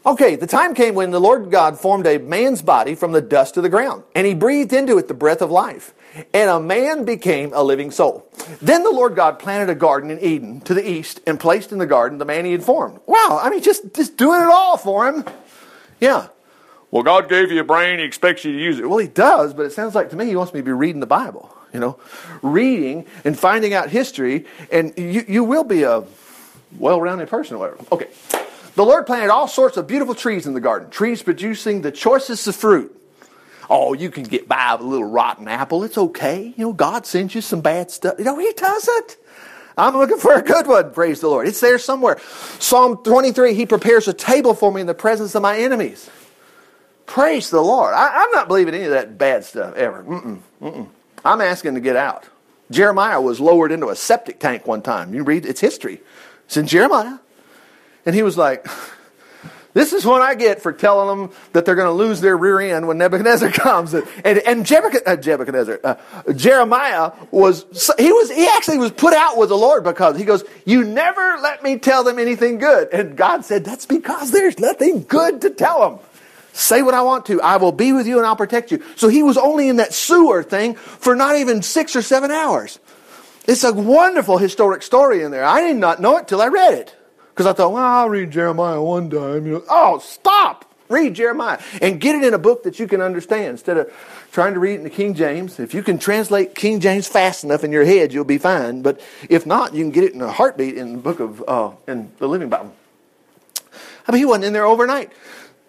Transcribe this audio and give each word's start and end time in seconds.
Okay, 0.05 0.35
the 0.35 0.47
time 0.47 0.73
came 0.73 0.95
when 0.95 1.11
the 1.11 1.19
Lord 1.19 1.51
God 1.51 1.77
formed 1.77 2.07
a 2.07 2.17
man's 2.17 2.61
body 2.61 2.95
from 2.95 3.11
the 3.11 3.21
dust 3.21 3.57
of 3.57 3.63
the 3.63 3.69
ground, 3.69 4.03
and 4.15 4.25
he 4.25 4.33
breathed 4.33 4.73
into 4.73 4.97
it 4.97 5.07
the 5.07 5.13
breath 5.13 5.41
of 5.41 5.51
life, 5.51 5.93
and 6.33 6.49
a 6.49 6.59
man 6.59 7.05
became 7.05 7.53
a 7.53 7.63
living 7.63 7.91
soul. 7.91 8.27
Then 8.61 8.83
the 8.83 8.91
Lord 8.91 9.15
God 9.15 9.39
planted 9.39 9.69
a 9.69 9.75
garden 9.75 10.11
in 10.11 10.19
Eden 10.19 10.61
to 10.61 10.73
the 10.73 10.87
east 10.87 11.21
and 11.27 11.39
placed 11.39 11.71
in 11.71 11.77
the 11.77 11.85
garden 11.85 12.17
the 12.17 12.25
man 12.25 12.45
he 12.45 12.51
had 12.51 12.63
formed. 12.63 12.99
Wow, 13.05 13.39
I 13.41 13.49
mean, 13.49 13.61
just, 13.61 13.93
just 13.93 14.17
doing 14.17 14.41
it 14.41 14.47
all 14.47 14.77
for 14.77 15.07
him. 15.07 15.25
Yeah. 15.99 16.27
Well, 16.91 17.03
God 17.03 17.27
gave 17.29 17.51
you 17.51 17.59
a 17.59 17.65
brain, 17.65 17.99
he 17.99 18.05
expects 18.05 18.45
you 18.45 18.53
to 18.53 18.59
use 18.59 18.79
it. 18.79 18.89
Well, 18.89 18.99
he 18.99 19.07
does, 19.07 19.53
but 19.53 19.65
it 19.65 19.73
sounds 19.73 19.95
like 19.95 20.09
to 20.11 20.15
me 20.15 20.25
he 20.25 20.35
wants 20.35 20.53
me 20.53 20.61
to 20.61 20.65
be 20.65 20.71
reading 20.71 21.01
the 21.01 21.05
Bible 21.07 21.53
you 21.73 21.79
know, 21.79 21.99
reading 22.41 23.05
and 23.23 23.37
finding 23.37 23.73
out 23.73 23.89
history, 23.89 24.45
and 24.71 24.93
you, 24.97 25.23
you 25.27 25.43
will 25.43 25.63
be 25.63 25.83
a 25.83 26.03
well 26.77 26.99
rounded 27.01 27.29
person 27.29 27.55
or 27.55 27.59
whatever. 27.59 27.85
Okay. 27.91 28.07
The 28.75 28.85
Lord 28.85 29.05
planted 29.07 29.29
all 29.29 29.47
sorts 29.47 29.77
of 29.77 29.87
beautiful 29.87 30.13
trees 30.13 30.45
in 30.45 30.53
the 30.53 30.59
garden, 30.59 30.89
trees 30.89 31.23
producing 31.23 31.81
the 31.81 31.91
choicest 31.91 32.47
of 32.47 32.55
fruit. 32.55 32.93
Oh, 33.69 33.93
you 33.93 34.09
can 34.09 34.23
get 34.23 34.47
by 34.47 34.73
with 34.73 34.81
a 34.81 34.89
little 34.89 35.07
rotten 35.07 35.47
apple. 35.47 35.83
It's 35.83 35.97
okay. 35.97 36.53
You 36.55 36.67
know, 36.67 36.73
God 36.73 37.05
sends 37.05 37.35
you 37.35 37.41
some 37.41 37.61
bad 37.61 37.91
stuff. 37.91 38.15
You 38.17 38.25
know, 38.25 38.37
He 38.39 38.51
doesn't. 38.53 39.17
I'm 39.77 39.95
looking 39.95 40.17
for 40.17 40.33
a 40.33 40.41
good 40.41 40.65
one, 40.65 40.91
praise 40.91 41.21
the 41.21 41.27
Lord. 41.27 41.47
It's 41.47 41.59
there 41.59 41.77
somewhere. 41.77 42.17
Psalm 42.59 42.97
23, 43.03 43.53
He 43.53 43.65
prepares 43.65 44.07
a 44.07 44.13
table 44.13 44.53
for 44.53 44.71
me 44.71 44.81
in 44.81 44.87
the 44.87 44.95
presence 44.95 45.35
of 45.35 45.41
my 45.41 45.57
enemies. 45.59 46.09
Praise 47.05 47.49
the 47.49 47.61
Lord. 47.61 47.93
I, 47.93 48.23
am 48.23 48.31
not 48.31 48.47
believing 48.47 48.73
any 48.73 48.85
of 48.85 48.91
that 48.91 49.17
bad 49.17 49.45
stuff 49.45 49.75
ever. 49.75 50.03
Mm-mm, 50.03 50.39
mm-mm. 50.61 50.87
I'm 51.23 51.41
asking 51.41 51.75
to 51.75 51.79
get 51.79 51.95
out. 51.95 52.27
Jeremiah 52.69 53.21
was 53.21 53.39
lowered 53.39 53.71
into 53.71 53.89
a 53.89 53.95
septic 53.95 54.39
tank 54.39 54.67
one 54.67 54.81
time. 54.81 55.13
You 55.13 55.23
read 55.23 55.45
its 55.45 55.61
history. 55.61 56.01
It's 56.45 56.57
in 56.57 56.67
Jeremiah. 56.67 57.19
And 58.05 58.13
he 58.13 58.23
was 58.23 58.37
like, 58.37 58.67
this 59.77 59.93
is 59.93 60.03
what 60.03 60.23
I 60.23 60.33
get 60.33 60.63
for 60.63 60.73
telling 60.73 61.07
them 61.07 61.37
that 61.53 61.63
they're 61.63 61.75
going 61.75 61.85
to 61.85 61.93
lose 61.93 62.19
their 62.19 62.35
rear 62.35 62.59
end 62.59 62.87
when 62.87 62.97
Nebuchadnezzar 62.97 63.51
comes. 63.51 63.93
And, 63.93 64.07
and, 64.25 64.39
and 64.39 64.71
uh, 64.71 65.15
uh, 65.83 66.33
Jeremiah 66.33 67.11
was, 67.29 67.93
he 67.99 68.11
was, 68.11 68.31
he 68.31 68.47
actually 68.47 68.79
was 68.79 68.89
put 68.89 69.13
out 69.13 69.37
with 69.37 69.49
the 69.49 69.55
Lord 69.55 69.83
because 69.83 70.17
he 70.17 70.25
goes, 70.25 70.43
you 70.65 70.83
never 70.83 71.37
let 71.43 71.61
me 71.61 71.77
tell 71.77 72.03
them 72.03 72.17
anything 72.17 72.57
good. 72.57 72.91
And 72.91 73.15
God 73.15 73.45
said, 73.45 73.63
that's 73.63 73.85
because 73.85 74.31
there's 74.31 74.57
nothing 74.57 75.03
good 75.03 75.41
to 75.41 75.51
tell 75.51 75.87
them. 75.87 75.99
Say 76.53 76.81
what 76.81 76.95
I 76.95 77.03
want 77.03 77.27
to. 77.27 77.39
I 77.39 77.57
will 77.57 77.71
be 77.71 77.93
with 77.93 78.07
you 78.07 78.17
and 78.17 78.25
I'll 78.25 78.35
protect 78.35 78.71
you. 78.71 78.83
So 78.95 79.09
he 79.09 79.21
was 79.21 79.37
only 79.37 79.69
in 79.69 79.75
that 79.75 79.93
sewer 79.93 80.41
thing 80.41 80.73
for 80.73 81.15
not 81.15 81.35
even 81.35 81.61
six 81.61 81.95
or 81.95 82.01
seven 82.01 82.31
hours. 82.31 82.79
It's 83.47 83.63
a 83.63 83.71
wonderful 83.71 84.39
historic 84.39 84.81
story 84.81 85.21
in 85.21 85.29
there. 85.29 85.45
I 85.45 85.61
did 85.61 85.77
not 85.77 86.01
know 86.01 86.17
it 86.17 86.27
till 86.27 86.41
I 86.41 86.47
read 86.47 86.73
it. 86.73 86.96
Because 87.37 87.51
I 87.51 87.53
thought, 87.53 87.71
well, 87.71 87.83
I'll 87.83 88.09
read 88.09 88.31
Jeremiah 88.31 88.81
one 88.81 89.11
time. 89.11 89.45
You 89.45 89.53
know, 89.53 89.63
oh, 89.69 89.99
stop! 89.99 90.65
Read 90.89 91.13
Jeremiah 91.13 91.59
and 91.83 92.01
get 92.01 92.15
it 92.15 92.23
in 92.23 92.33
a 92.33 92.39
book 92.39 92.63
that 92.63 92.79
you 92.79 92.87
can 92.87 92.99
understand 92.99 93.49
instead 93.49 93.77
of 93.77 93.93
trying 94.31 94.55
to 94.55 94.59
read 94.59 94.71
it 94.71 94.77
in 94.77 94.83
the 94.83 94.89
King 94.89 95.13
James. 95.13 95.59
If 95.59 95.75
you 95.75 95.83
can 95.83 95.99
translate 95.99 96.55
King 96.55 96.79
James 96.79 97.07
fast 97.07 97.43
enough 97.43 97.63
in 97.63 97.71
your 97.71 97.85
head, 97.85 98.11
you'll 98.11 98.23
be 98.23 98.39
fine. 98.39 98.81
But 98.81 98.99
if 99.29 99.45
not, 99.45 99.75
you 99.75 99.83
can 99.83 99.91
get 99.91 100.03
it 100.03 100.15
in 100.15 100.21
a 100.23 100.31
heartbeat 100.31 100.77
in 100.77 100.93
the 100.93 100.97
book 100.97 101.19
of 101.19 101.43
uh, 101.47 101.71
in 101.87 102.11
the 102.17 102.27
Living 102.27 102.49
Bible. 102.49 102.73
I 104.07 104.11
mean, 104.11 104.19
he 104.19 104.25
wasn't 104.25 104.45
in 104.45 104.53
there 104.53 104.65
overnight 104.65 105.11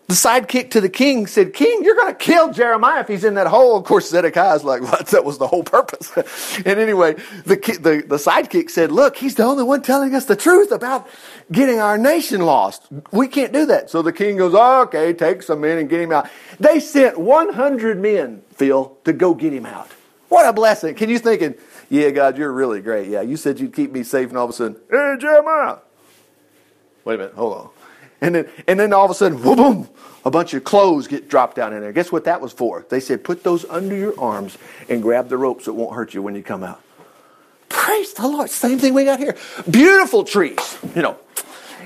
the 0.08 0.14
sidekick 0.14 0.70
to 0.70 0.80
the 0.80 0.88
king 0.88 1.26
said, 1.26 1.52
King, 1.52 1.84
you're 1.84 1.94
going 1.94 2.10
to 2.10 2.18
kill 2.18 2.50
Jeremiah 2.50 3.00
if 3.00 3.08
he's 3.08 3.24
in 3.24 3.34
that 3.34 3.46
hole. 3.46 3.76
Of 3.76 3.84
course, 3.84 4.08
Zedekiah's 4.08 4.64
like, 4.64 4.80
what? 4.80 5.06
That 5.08 5.22
was 5.22 5.36
the 5.36 5.46
whole 5.46 5.62
purpose. 5.62 6.10
and 6.56 6.80
anyway, 6.80 7.14
the, 7.44 7.56
the, 7.56 8.02
the 8.06 8.16
sidekick 8.16 8.70
said, 8.70 8.90
Look, 8.90 9.18
he's 9.18 9.34
the 9.34 9.42
only 9.42 9.64
one 9.64 9.82
telling 9.82 10.14
us 10.14 10.24
the 10.24 10.34
truth 10.34 10.72
about 10.72 11.06
getting 11.52 11.78
our 11.78 11.98
nation 11.98 12.40
lost. 12.40 12.84
We 13.12 13.28
can't 13.28 13.52
do 13.52 13.66
that. 13.66 13.90
So 13.90 14.00
the 14.00 14.12
king 14.12 14.38
goes, 14.38 14.54
oh, 14.56 14.82
Okay, 14.84 15.12
take 15.12 15.42
some 15.42 15.60
men 15.60 15.76
and 15.76 15.90
get 15.90 16.00
him 16.00 16.12
out. 16.12 16.30
They 16.58 16.80
sent 16.80 17.18
100 17.18 17.98
men, 18.00 18.42
Phil, 18.54 18.96
to 19.04 19.12
go 19.12 19.34
get 19.34 19.52
him 19.52 19.66
out. 19.66 19.90
What 20.30 20.48
a 20.48 20.54
blessing. 20.54 20.94
Can 20.94 21.10
you 21.10 21.18
thinking, 21.18 21.54
Yeah, 21.90 22.08
God, 22.10 22.38
you're 22.38 22.52
really 22.52 22.80
great. 22.80 23.08
Yeah, 23.08 23.20
you 23.20 23.36
said 23.36 23.60
you'd 23.60 23.74
keep 23.74 23.92
me 23.92 24.04
safe, 24.04 24.30
and 24.30 24.38
all 24.38 24.44
of 24.44 24.50
a 24.50 24.54
sudden, 24.54 24.76
Hey, 24.90 25.16
Jeremiah. 25.18 25.78
Wait 27.04 27.16
a 27.16 27.18
minute, 27.18 27.34
hold 27.34 27.54
on. 27.54 27.77
And 28.20 28.34
then, 28.34 28.48
and 28.66 28.80
then 28.80 28.92
all 28.92 29.04
of 29.04 29.10
a 29.10 29.14
sudden, 29.14 29.40
boom, 29.40 29.56
boom, 29.56 29.88
a 30.24 30.30
bunch 30.30 30.52
of 30.54 30.64
clothes 30.64 31.06
get 31.06 31.28
dropped 31.28 31.56
down 31.56 31.72
in 31.72 31.80
there. 31.80 31.92
Guess 31.92 32.10
what 32.10 32.24
that 32.24 32.40
was 32.40 32.52
for? 32.52 32.84
They 32.88 33.00
said, 33.00 33.22
put 33.22 33.44
those 33.44 33.64
under 33.66 33.94
your 33.96 34.18
arms 34.18 34.58
and 34.88 35.02
grab 35.02 35.28
the 35.28 35.36
rope 35.36 35.62
so 35.62 35.72
it 35.72 35.76
won't 35.76 35.94
hurt 35.94 36.14
you 36.14 36.22
when 36.22 36.34
you 36.34 36.42
come 36.42 36.64
out. 36.64 36.80
Praise 37.68 38.12
the 38.14 38.26
Lord. 38.26 38.50
Same 38.50 38.78
thing 38.78 38.94
we 38.94 39.04
got 39.04 39.18
here. 39.18 39.36
Beautiful 39.70 40.24
trees, 40.24 40.78
you 40.96 41.02
know. 41.02 41.16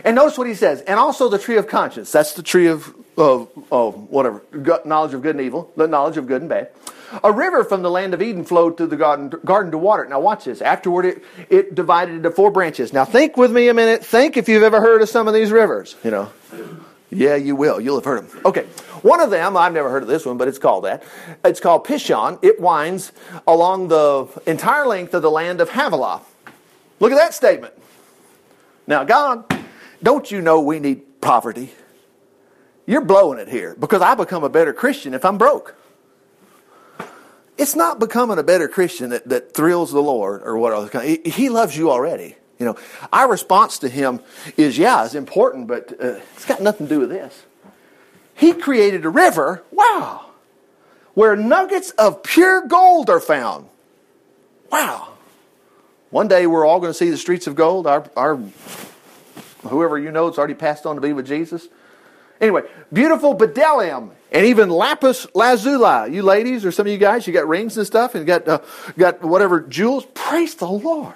And 0.04 0.16
notice 0.16 0.38
what 0.38 0.46
he 0.46 0.54
says. 0.54 0.80
And 0.82 0.98
also 0.98 1.28
the 1.28 1.38
tree 1.38 1.56
of 1.56 1.66
conscience. 1.66 2.10
That's 2.12 2.32
the 2.32 2.42
tree 2.42 2.66
of, 2.66 2.94
of, 3.16 3.48
of 3.70 4.10
whatever, 4.10 4.42
knowledge 4.84 5.14
of 5.14 5.22
good 5.22 5.36
and 5.36 5.44
evil, 5.44 5.72
the 5.76 5.86
knowledge 5.86 6.16
of 6.16 6.26
good 6.26 6.42
and 6.42 6.48
bad. 6.48 6.70
A 7.22 7.30
river 7.30 7.62
from 7.62 7.82
the 7.82 7.90
land 7.90 8.14
of 8.14 8.22
Eden 8.22 8.44
flowed 8.44 8.78
through 8.78 8.86
the 8.86 8.96
garden, 8.96 9.28
garden 9.44 9.70
to 9.72 9.78
water. 9.78 10.06
Now 10.06 10.20
watch 10.20 10.46
this. 10.46 10.62
Afterward, 10.62 11.04
it, 11.04 11.24
it 11.50 11.74
divided 11.74 12.14
into 12.14 12.30
four 12.30 12.50
branches. 12.50 12.92
Now 12.92 13.04
think 13.04 13.36
with 13.36 13.52
me 13.52 13.68
a 13.68 13.74
minute. 13.74 14.02
Think 14.04 14.38
if 14.38 14.48
you've 14.48 14.62
ever 14.62 14.80
heard 14.80 15.02
of 15.02 15.10
some 15.10 15.28
of 15.28 15.34
these 15.34 15.50
rivers, 15.52 15.94
you 16.02 16.10
know. 16.10 16.32
Yeah, 17.10 17.34
you 17.34 17.54
will. 17.54 17.78
You'll 17.78 17.96
have 17.96 18.06
heard 18.06 18.26
them. 18.26 18.40
Okay. 18.46 18.62
One 19.02 19.20
of 19.20 19.28
them, 19.28 19.56
I've 19.56 19.74
never 19.74 19.90
heard 19.90 20.02
of 20.02 20.08
this 20.08 20.24
one, 20.24 20.38
but 20.38 20.48
it's 20.48 20.58
called 20.58 20.84
that. 20.84 21.02
It's 21.44 21.60
called 21.60 21.86
Pishon. 21.86 22.38
It 22.42 22.58
winds 22.58 23.12
along 23.46 23.88
the 23.88 24.28
entire 24.46 24.86
length 24.86 25.12
of 25.12 25.20
the 25.20 25.30
land 25.30 25.60
of 25.60 25.68
Havilah. 25.68 26.22
Look 27.00 27.12
at 27.12 27.16
that 27.16 27.34
statement. 27.34 27.74
Now, 28.86 29.04
God, 29.04 29.44
don't 30.02 30.30
you 30.30 30.40
know 30.40 30.60
we 30.60 30.78
need 30.78 31.20
poverty? 31.20 31.72
You're 32.86 33.04
blowing 33.04 33.38
it 33.38 33.48
here 33.48 33.76
because 33.78 34.02
I 34.02 34.14
become 34.14 34.44
a 34.44 34.48
better 34.48 34.72
Christian 34.72 35.14
if 35.14 35.24
I'm 35.24 35.38
broke. 35.38 35.76
It's 37.56 37.76
not 37.76 38.00
becoming 38.00 38.38
a 38.38 38.42
better 38.42 38.66
Christian 38.66 39.10
that, 39.10 39.28
that 39.28 39.54
thrills 39.54 39.92
the 39.92 40.00
Lord 40.00 40.42
or 40.42 40.58
what 40.58 40.72
else. 40.72 40.90
He 41.24 41.48
loves 41.48 41.76
you 41.76 41.90
already. 41.90 42.36
You 42.58 42.66
know, 42.66 42.76
our 43.12 43.28
response 43.28 43.78
to 43.78 43.88
him 43.88 44.20
is, 44.56 44.78
yeah, 44.78 45.04
it's 45.04 45.14
important, 45.14 45.66
but 45.66 45.92
uh, 46.00 46.20
it's 46.34 46.44
got 46.44 46.60
nothing 46.60 46.86
to 46.88 46.94
do 46.94 47.00
with 47.00 47.10
this. 47.10 47.42
He 48.34 48.52
created 48.52 49.04
a 49.04 49.10
river, 49.10 49.62
wow, 49.70 50.30
where 51.14 51.36
nuggets 51.36 51.90
of 51.92 52.22
pure 52.22 52.66
gold 52.66 53.10
are 53.10 53.20
found. 53.20 53.68
Wow. 54.70 55.10
One 56.10 56.28
day 56.28 56.46
we're 56.46 56.66
all 56.66 56.80
going 56.80 56.90
to 56.90 56.94
see 56.94 57.10
the 57.10 57.16
streets 57.16 57.46
of 57.46 57.54
gold. 57.54 57.86
Our, 57.86 58.10
our 58.16 58.40
whoever 59.62 59.98
you 59.98 60.10
know 60.10 60.26
has 60.26 60.38
already 60.38 60.54
passed 60.54 60.86
on 60.86 60.96
to 60.96 61.00
be 61.00 61.12
with 61.12 61.26
Jesus. 61.26 61.68
Anyway, 62.40 62.62
beautiful 62.92 63.36
bdellium 63.36 64.10
and 64.32 64.46
even 64.46 64.68
lapis 64.68 65.28
lazuli. 65.34 66.12
You 66.12 66.22
ladies 66.22 66.64
or 66.64 66.72
some 66.72 66.86
of 66.86 66.92
you 66.92 66.98
guys, 66.98 67.26
you 67.26 67.32
got 67.32 67.46
rings 67.46 67.76
and 67.76 67.86
stuff 67.86 68.16
and 68.16 68.26
got 68.26 68.48
uh, 68.48 68.60
got 68.98 69.22
whatever 69.22 69.60
jewels. 69.60 70.06
Praise 70.12 70.56
the 70.56 70.68
Lord. 70.68 71.14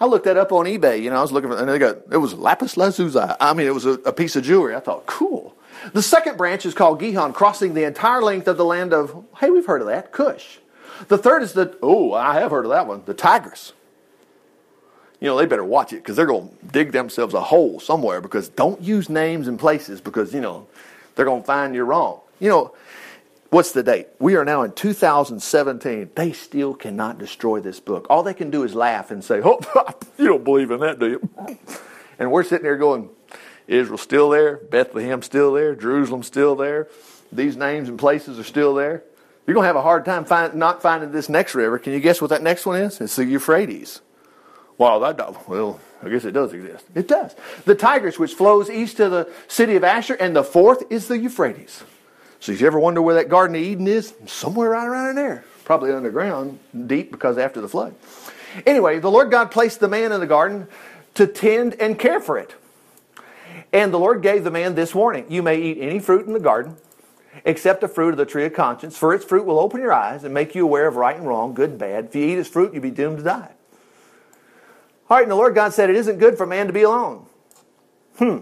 I 0.00 0.06
looked 0.06 0.24
that 0.24 0.36
up 0.36 0.50
on 0.50 0.66
eBay. 0.66 1.00
You 1.00 1.10
know, 1.10 1.18
I 1.18 1.22
was 1.22 1.30
looking 1.30 1.50
for, 1.50 1.56
and 1.56 1.68
they 1.68 1.78
got 1.78 1.98
it 2.10 2.16
was 2.16 2.34
lapis 2.34 2.76
lazuli. 2.76 3.32
I 3.40 3.54
mean, 3.54 3.68
it 3.68 3.74
was 3.74 3.86
a, 3.86 3.92
a 4.00 4.12
piece 4.12 4.34
of 4.34 4.42
jewelry. 4.42 4.74
I 4.74 4.80
thought, 4.80 5.06
cool. 5.06 5.54
The 5.92 6.02
second 6.02 6.36
branch 6.36 6.66
is 6.66 6.74
called 6.74 6.98
Gihon, 6.98 7.32
crossing 7.32 7.74
the 7.74 7.84
entire 7.84 8.22
length 8.22 8.48
of 8.48 8.56
the 8.56 8.64
land 8.64 8.92
of. 8.92 9.24
Hey, 9.38 9.50
we've 9.50 9.66
heard 9.66 9.82
of 9.82 9.86
that, 9.86 10.10
Cush. 10.10 10.58
The 11.06 11.18
third 11.18 11.44
is 11.44 11.52
the. 11.52 11.78
Oh, 11.80 12.12
I 12.12 12.40
have 12.40 12.50
heard 12.50 12.64
of 12.64 12.72
that 12.72 12.88
one, 12.88 13.02
the 13.06 13.14
Tigris 13.14 13.72
you 15.22 15.28
know, 15.28 15.36
they 15.36 15.46
better 15.46 15.64
watch 15.64 15.92
it 15.92 15.98
because 15.98 16.16
they're 16.16 16.26
going 16.26 16.48
to 16.48 16.66
dig 16.72 16.90
themselves 16.90 17.32
a 17.32 17.40
hole 17.40 17.78
somewhere 17.78 18.20
because 18.20 18.48
don't 18.48 18.82
use 18.82 19.08
names 19.08 19.46
and 19.46 19.56
places 19.56 20.00
because, 20.00 20.34
you 20.34 20.40
know, 20.40 20.66
they're 21.14 21.24
going 21.24 21.42
to 21.42 21.46
find 21.46 21.76
you're 21.76 21.84
wrong. 21.84 22.20
You 22.40 22.48
know, 22.48 22.74
what's 23.50 23.70
the 23.70 23.84
date? 23.84 24.08
We 24.18 24.34
are 24.34 24.44
now 24.44 24.62
in 24.62 24.72
2017. 24.72 26.10
They 26.16 26.32
still 26.32 26.74
cannot 26.74 27.18
destroy 27.18 27.60
this 27.60 27.78
book. 27.78 28.08
All 28.10 28.24
they 28.24 28.34
can 28.34 28.50
do 28.50 28.64
is 28.64 28.74
laugh 28.74 29.12
and 29.12 29.22
say, 29.22 29.40
"Oh, 29.44 29.60
you 30.18 30.26
don't 30.26 30.42
believe 30.42 30.72
in 30.72 30.80
that, 30.80 30.98
do 30.98 31.10
you?" 31.10 31.58
And 32.18 32.32
we're 32.32 32.42
sitting 32.42 32.64
there 32.64 32.76
going, 32.76 33.08
"Israel's 33.68 34.02
still 34.02 34.28
there, 34.28 34.56
Bethlehem's 34.56 35.26
still 35.26 35.52
there, 35.52 35.76
Jerusalem's 35.76 36.26
still 36.26 36.56
there. 36.56 36.88
These 37.30 37.56
names 37.56 37.88
and 37.88 37.96
places 37.96 38.40
are 38.40 38.44
still 38.44 38.74
there." 38.74 39.04
You're 39.46 39.54
going 39.54 39.62
to 39.64 39.68
have 39.68 39.76
a 39.76 39.82
hard 39.82 40.04
time 40.04 40.24
find, 40.24 40.54
not 40.54 40.82
finding 40.82 41.12
this 41.12 41.28
next 41.28 41.54
river. 41.54 41.78
Can 41.78 41.92
you 41.92 42.00
guess 42.00 42.20
what 42.20 42.30
that 42.30 42.42
next 42.42 42.66
one 42.66 42.80
is? 42.80 43.00
It's 43.00 43.14
the 43.14 43.24
Euphrates. 43.24 44.00
Well, 44.78 45.00
that 45.00 45.48
well, 45.48 45.80
I 46.02 46.08
guess 46.08 46.24
it 46.24 46.32
does 46.32 46.52
exist. 46.52 46.84
It 46.94 47.08
does. 47.08 47.34
The 47.64 47.74
Tigris, 47.74 48.18
which 48.18 48.34
flows 48.34 48.68
east 48.70 48.96
to 48.96 49.08
the 49.08 49.30
city 49.48 49.76
of 49.76 49.84
Asher, 49.84 50.14
and 50.14 50.34
the 50.34 50.42
fourth 50.42 50.84
is 50.90 51.08
the 51.08 51.18
Euphrates. 51.18 51.84
So 52.40 52.50
if 52.52 52.60
you 52.60 52.66
ever 52.66 52.80
wonder 52.80 53.00
where 53.00 53.14
that 53.14 53.28
Garden 53.28 53.54
of 53.54 53.62
Eden 53.62 53.86
is, 53.86 54.14
somewhere 54.26 54.70
right 54.70 54.86
around 54.86 55.10
in 55.10 55.16
there, 55.16 55.44
probably 55.64 55.92
underground, 55.92 56.58
deep 56.86 57.12
because 57.12 57.38
after 57.38 57.60
the 57.60 57.68
flood. 57.68 57.94
Anyway, 58.66 58.98
the 58.98 59.10
Lord 59.10 59.30
God 59.30 59.50
placed 59.50 59.80
the 59.80 59.88
man 59.88 60.10
in 60.10 60.20
the 60.20 60.26
garden 60.26 60.66
to 61.14 61.26
tend 61.26 61.74
and 61.74 61.98
care 61.98 62.20
for 62.20 62.38
it. 62.38 62.54
And 63.72 63.92
the 63.92 63.98
Lord 63.98 64.22
gave 64.22 64.44
the 64.44 64.50
man 64.50 64.74
this 64.74 64.94
warning 64.94 65.26
You 65.28 65.42
may 65.42 65.60
eat 65.60 65.78
any 65.80 65.98
fruit 65.98 66.26
in 66.26 66.32
the 66.32 66.40
garden, 66.40 66.76
except 67.44 67.80
the 67.80 67.88
fruit 67.88 68.10
of 68.10 68.16
the 68.16 68.26
tree 68.26 68.44
of 68.44 68.52
conscience, 68.52 68.96
for 68.96 69.14
its 69.14 69.24
fruit 69.24 69.46
will 69.46 69.58
open 69.58 69.80
your 69.80 69.92
eyes 69.92 70.24
and 70.24 70.34
make 70.34 70.54
you 70.54 70.64
aware 70.64 70.86
of 70.86 70.96
right 70.96 71.16
and 71.16 71.26
wrong, 71.26 71.54
good 71.54 71.70
and 71.70 71.78
bad. 71.78 72.06
If 72.06 72.16
you 72.16 72.24
eat 72.26 72.38
its 72.38 72.48
fruit, 72.48 72.72
you'll 72.74 72.82
be 72.82 72.90
doomed 72.90 73.18
to 73.18 73.24
die. 73.24 73.52
Right, 75.10 75.22
and 75.22 75.30
the 75.30 75.36
Lord 75.36 75.54
God 75.54 75.72
said, 75.72 75.90
It 75.90 75.96
isn't 75.96 76.18
good 76.18 76.38
for 76.38 76.46
man 76.46 76.66
to 76.68 76.72
be 76.72 76.82
alone. 76.82 77.26
Hmm. 78.16 78.38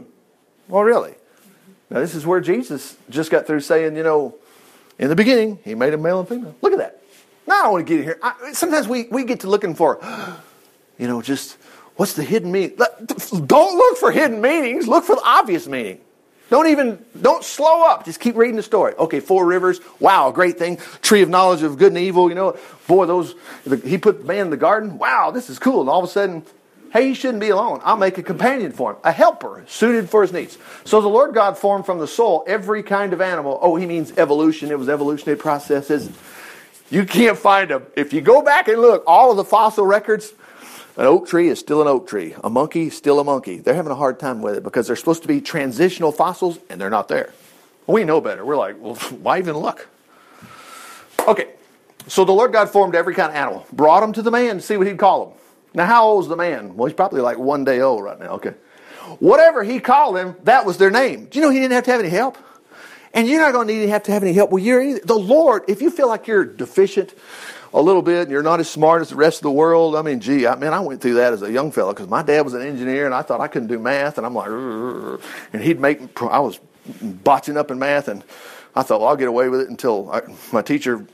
Well, 0.68 0.84
really? 0.84 1.14
Now, 1.90 1.98
this 1.98 2.14
is 2.14 2.24
where 2.24 2.40
Jesus 2.40 2.96
just 3.08 3.30
got 3.30 3.46
through 3.46 3.60
saying, 3.60 3.96
you 3.96 4.04
know, 4.04 4.36
in 4.98 5.08
the 5.08 5.16
beginning, 5.16 5.58
he 5.64 5.74
made 5.74 5.92
a 5.92 5.98
male 5.98 6.20
and 6.20 6.28
female. 6.28 6.54
Look 6.62 6.72
at 6.72 6.78
that. 6.78 7.02
Now, 7.46 7.54
I 7.54 7.62
don't 7.64 7.72
want 7.72 7.86
to 7.86 7.92
get 7.92 7.98
in 7.98 8.04
here. 8.04 8.18
I, 8.22 8.52
sometimes 8.52 8.86
we, 8.86 9.08
we 9.10 9.24
get 9.24 9.40
to 9.40 9.48
looking 9.48 9.74
for, 9.74 9.98
you 10.98 11.08
know, 11.08 11.20
just 11.20 11.56
what's 11.96 12.12
the 12.12 12.22
hidden 12.22 12.52
meaning? 12.52 12.76
Don't 13.46 13.76
look 13.76 13.98
for 13.98 14.12
hidden 14.12 14.40
meanings. 14.40 14.86
Look 14.86 15.04
for 15.04 15.16
the 15.16 15.22
obvious 15.24 15.66
meaning. 15.66 16.00
Don't 16.50 16.66
even, 16.66 17.04
don't 17.20 17.44
slow 17.44 17.84
up. 17.84 18.04
Just 18.04 18.20
keep 18.20 18.36
reading 18.36 18.56
the 18.56 18.62
story. 18.62 18.94
Okay, 18.94 19.20
four 19.20 19.46
rivers. 19.46 19.80
Wow, 20.00 20.32
great 20.32 20.58
thing. 20.58 20.78
Tree 21.00 21.22
of 21.22 21.28
knowledge 21.28 21.62
of 21.62 21.78
good 21.78 21.92
and 21.92 21.98
evil. 21.98 22.28
You 22.28 22.34
know, 22.34 22.58
boy, 22.86 23.06
those, 23.06 23.34
he 23.84 23.98
put 23.98 24.20
the 24.20 24.24
man 24.24 24.46
in 24.46 24.50
the 24.50 24.56
garden. 24.56 24.98
Wow, 24.98 25.30
this 25.30 25.48
is 25.48 25.58
cool. 25.58 25.80
And 25.80 25.88
all 25.88 26.00
of 26.00 26.04
a 26.04 26.12
sudden, 26.12 26.44
Hey, 26.92 27.08
he 27.08 27.14
shouldn't 27.14 27.40
be 27.40 27.50
alone. 27.50 27.80
I'll 27.84 27.96
make 27.96 28.18
a 28.18 28.22
companion 28.22 28.72
for 28.72 28.92
him, 28.92 28.96
a 29.04 29.12
helper 29.12 29.64
suited 29.68 30.10
for 30.10 30.22
his 30.22 30.32
needs. 30.32 30.58
So 30.84 31.00
the 31.00 31.08
Lord 31.08 31.34
God 31.34 31.56
formed 31.56 31.86
from 31.86 32.00
the 32.00 32.08
soul 32.08 32.42
every 32.48 32.82
kind 32.82 33.12
of 33.12 33.20
animal. 33.20 33.60
Oh, 33.62 33.76
he 33.76 33.86
means 33.86 34.12
evolution. 34.18 34.72
It 34.72 34.78
was 34.78 34.88
evolutionary 34.88 35.38
processes. 35.38 36.10
You 36.90 37.04
can't 37.04 37.38
find 37.38 37.70
them. 37.70 37.86
If 37.94 38.12
you 38.12 38.20
go 38.20 38.42
back 38.42 38.66
and 38.66 38.80
look, 38.80 39.04
all 39.06 39.30
of 39.30 39.36
the 39.36 39.44
fossil 39.44 39.86
records, 39.86 40.32
an 40.96 41.06
oak 41.06 41.28
tree 41.28 41.48
is 41.48 41.58
still 41.58 41.80
an 41.80 41.88
oak 41.88 42.08
tree. 42.08 42.34
A 42.42 42.50
monkey 42.50 42.90
still 42.90 43.20
a 43.20 43.24
monkey. 43.24 43.58
They're 43.58 43.74
having 43.74 43.92
a 43.92 43.96
hard 43.96 44.18
time 44.18 44.42
with 44.42 44.56
it 44.56 44.62
because 44.62 44.86
they're 44.86 44.96
supposed 44.96 45.22
to 45.22 45.28
be 45.28 45.40
transitional 45.40 46.12
fossils 46.12 46.58
and 46.68 46.80
they're 46.80 46.90
not 46.90 47.08
there. 47.08 47.32
We 47.86 48.04
know 48.04 48.20
better. 48.20 48.44
We're 48.44 48.56
like, 48.56 48.76
well, 48.80 48.94
why 49.22 49.38
even 49.38 49.56
look? 49.56 49.88
Okay, 51.26 51.48
so 52.06 52.24
the 52.24 52.32
Lord 52.32 52.52
God 52.52 52.70
formed 52.70 52.94
every 52.94 53.14
kind 53.14 53.30
of 53.30 53.36
animal, 53.36 53.66
brought 53.72 54.00
them 54.00 54.12
to 54.14 54.22
the 54.22 54.30
man 54.30 54.56
to 54.56 54.62
see 54.62 54.76
what 54.76 54.86
he'd 54.86 54.98
call 54.98 55.26
them. 55.26 55.38
Now, 55.74 55.86
how 55.86 56.06
old 56.06 56.24
is 56.24 56.28
the 56.28 56.36
man? 56.36 56.74
Well, 56.76 56.86
he's 56.86 56.96
probably 56.96 57.20
like 57.20 57.38
one 57.38 57.64
day 57.64 57.80
old 57.80 58.02
right 58.02 58.18
now. 58.18 58.32
Okay. 58.32 58.54
Whatever 59.18 59.62
he 59.62 59.80
called 59.80 60.16
him, 60.16 60.36
that 60.44 60.66
was 60.66 60.78
their 60.78 60.90
name. 60.90 61.26
Do 61.26 61.38
you 61.38 61.44
know 61.44 61.50
he 61.50 61.58
didn't 61.58 61.72
have 61.72 61.84
to 61.84 61.90
have 61.92 62.00
any 62.00 62.08
help? 62.08 62.38
And 63.12 63.28
you're 63.28 63.40
not 63.40 63.52
going 63.52 63.66
to 63.66 63.74
need 63.74 63.80
to 63.82 63.90
have 63.90 64.04
to 64.04 64.12
have 64.12 64.22
any 64.22 64.32
help. 64.32 64.50
Well, 64.50 64.62
you're 64.62 64.80
either. 64.80 65.00
The 65.04 65.18
Lord, 65.18 65.64
if 65.68 65.82
you 65.82 65.90
feel 65.90 66.08
like 66.08 66.26
you're 66.26 66.44
deficient 66.44 67.14
a 67.72 67.80
little 67.80 68.02
bit 68.02 68.22
and 68.22 68.30
you're 68.30 68.42
not 68.42 68.60
as 68.60 68.68
smart 68.68 69.02
as 69.02 69.10
the 69.10 69.16
rest 69.16 69.38
of 69.38 69.42
the 69.42 69.50
world, 69.50 69.94
I 69.94 70.02
mean, 70.02 70.20
gee, 70.20 70.46
I 70.46 70.56
mean, 70.56 70.72
I 70.72 70.80
went 70.80 71.00
through 71.00 71.14
that 71.14 71.32
as 71.32 71.42
a 71.42 71.52
young 71.52 71.70
fellow 71.70 71.92
because 71.92 72.08
my 72.08 72.22
dad 72.22 72.42
was 72.42 72.54
an 72.54 72.62
engineer 72.62 73.06
and 73.06 73.14
I 73.14 73.22
thought 73.22 73.40
I 73.40 73.48
couldn't 73.48 73.68
do 73.68 73.78
math. 73.78 74.18
And 74.18 74.26
I'm 74.26 74.34
like, 74.34 74.48
and 75.52 75.62
he'd 75.62 75.80
make, 75.80 76.20
I 76.22 76.40
was 76.40 76.58
botching 77.00 77.56
up 77.56 77.70
in 77.70 77.78
math 77.78 78.08
and 78.08 78.24
I 78.74 78.82
thought, 78.82 79.00
well, 79.00 79.10
I'll 79.10 79.16
get 79.16 79.28
away 79.28 79.48
with 79.48 79.60
it 79.60 79.68
until 79.68 80.10
I, 80.10 80.22
my 80.52 80.62
teacher 80.62 81.06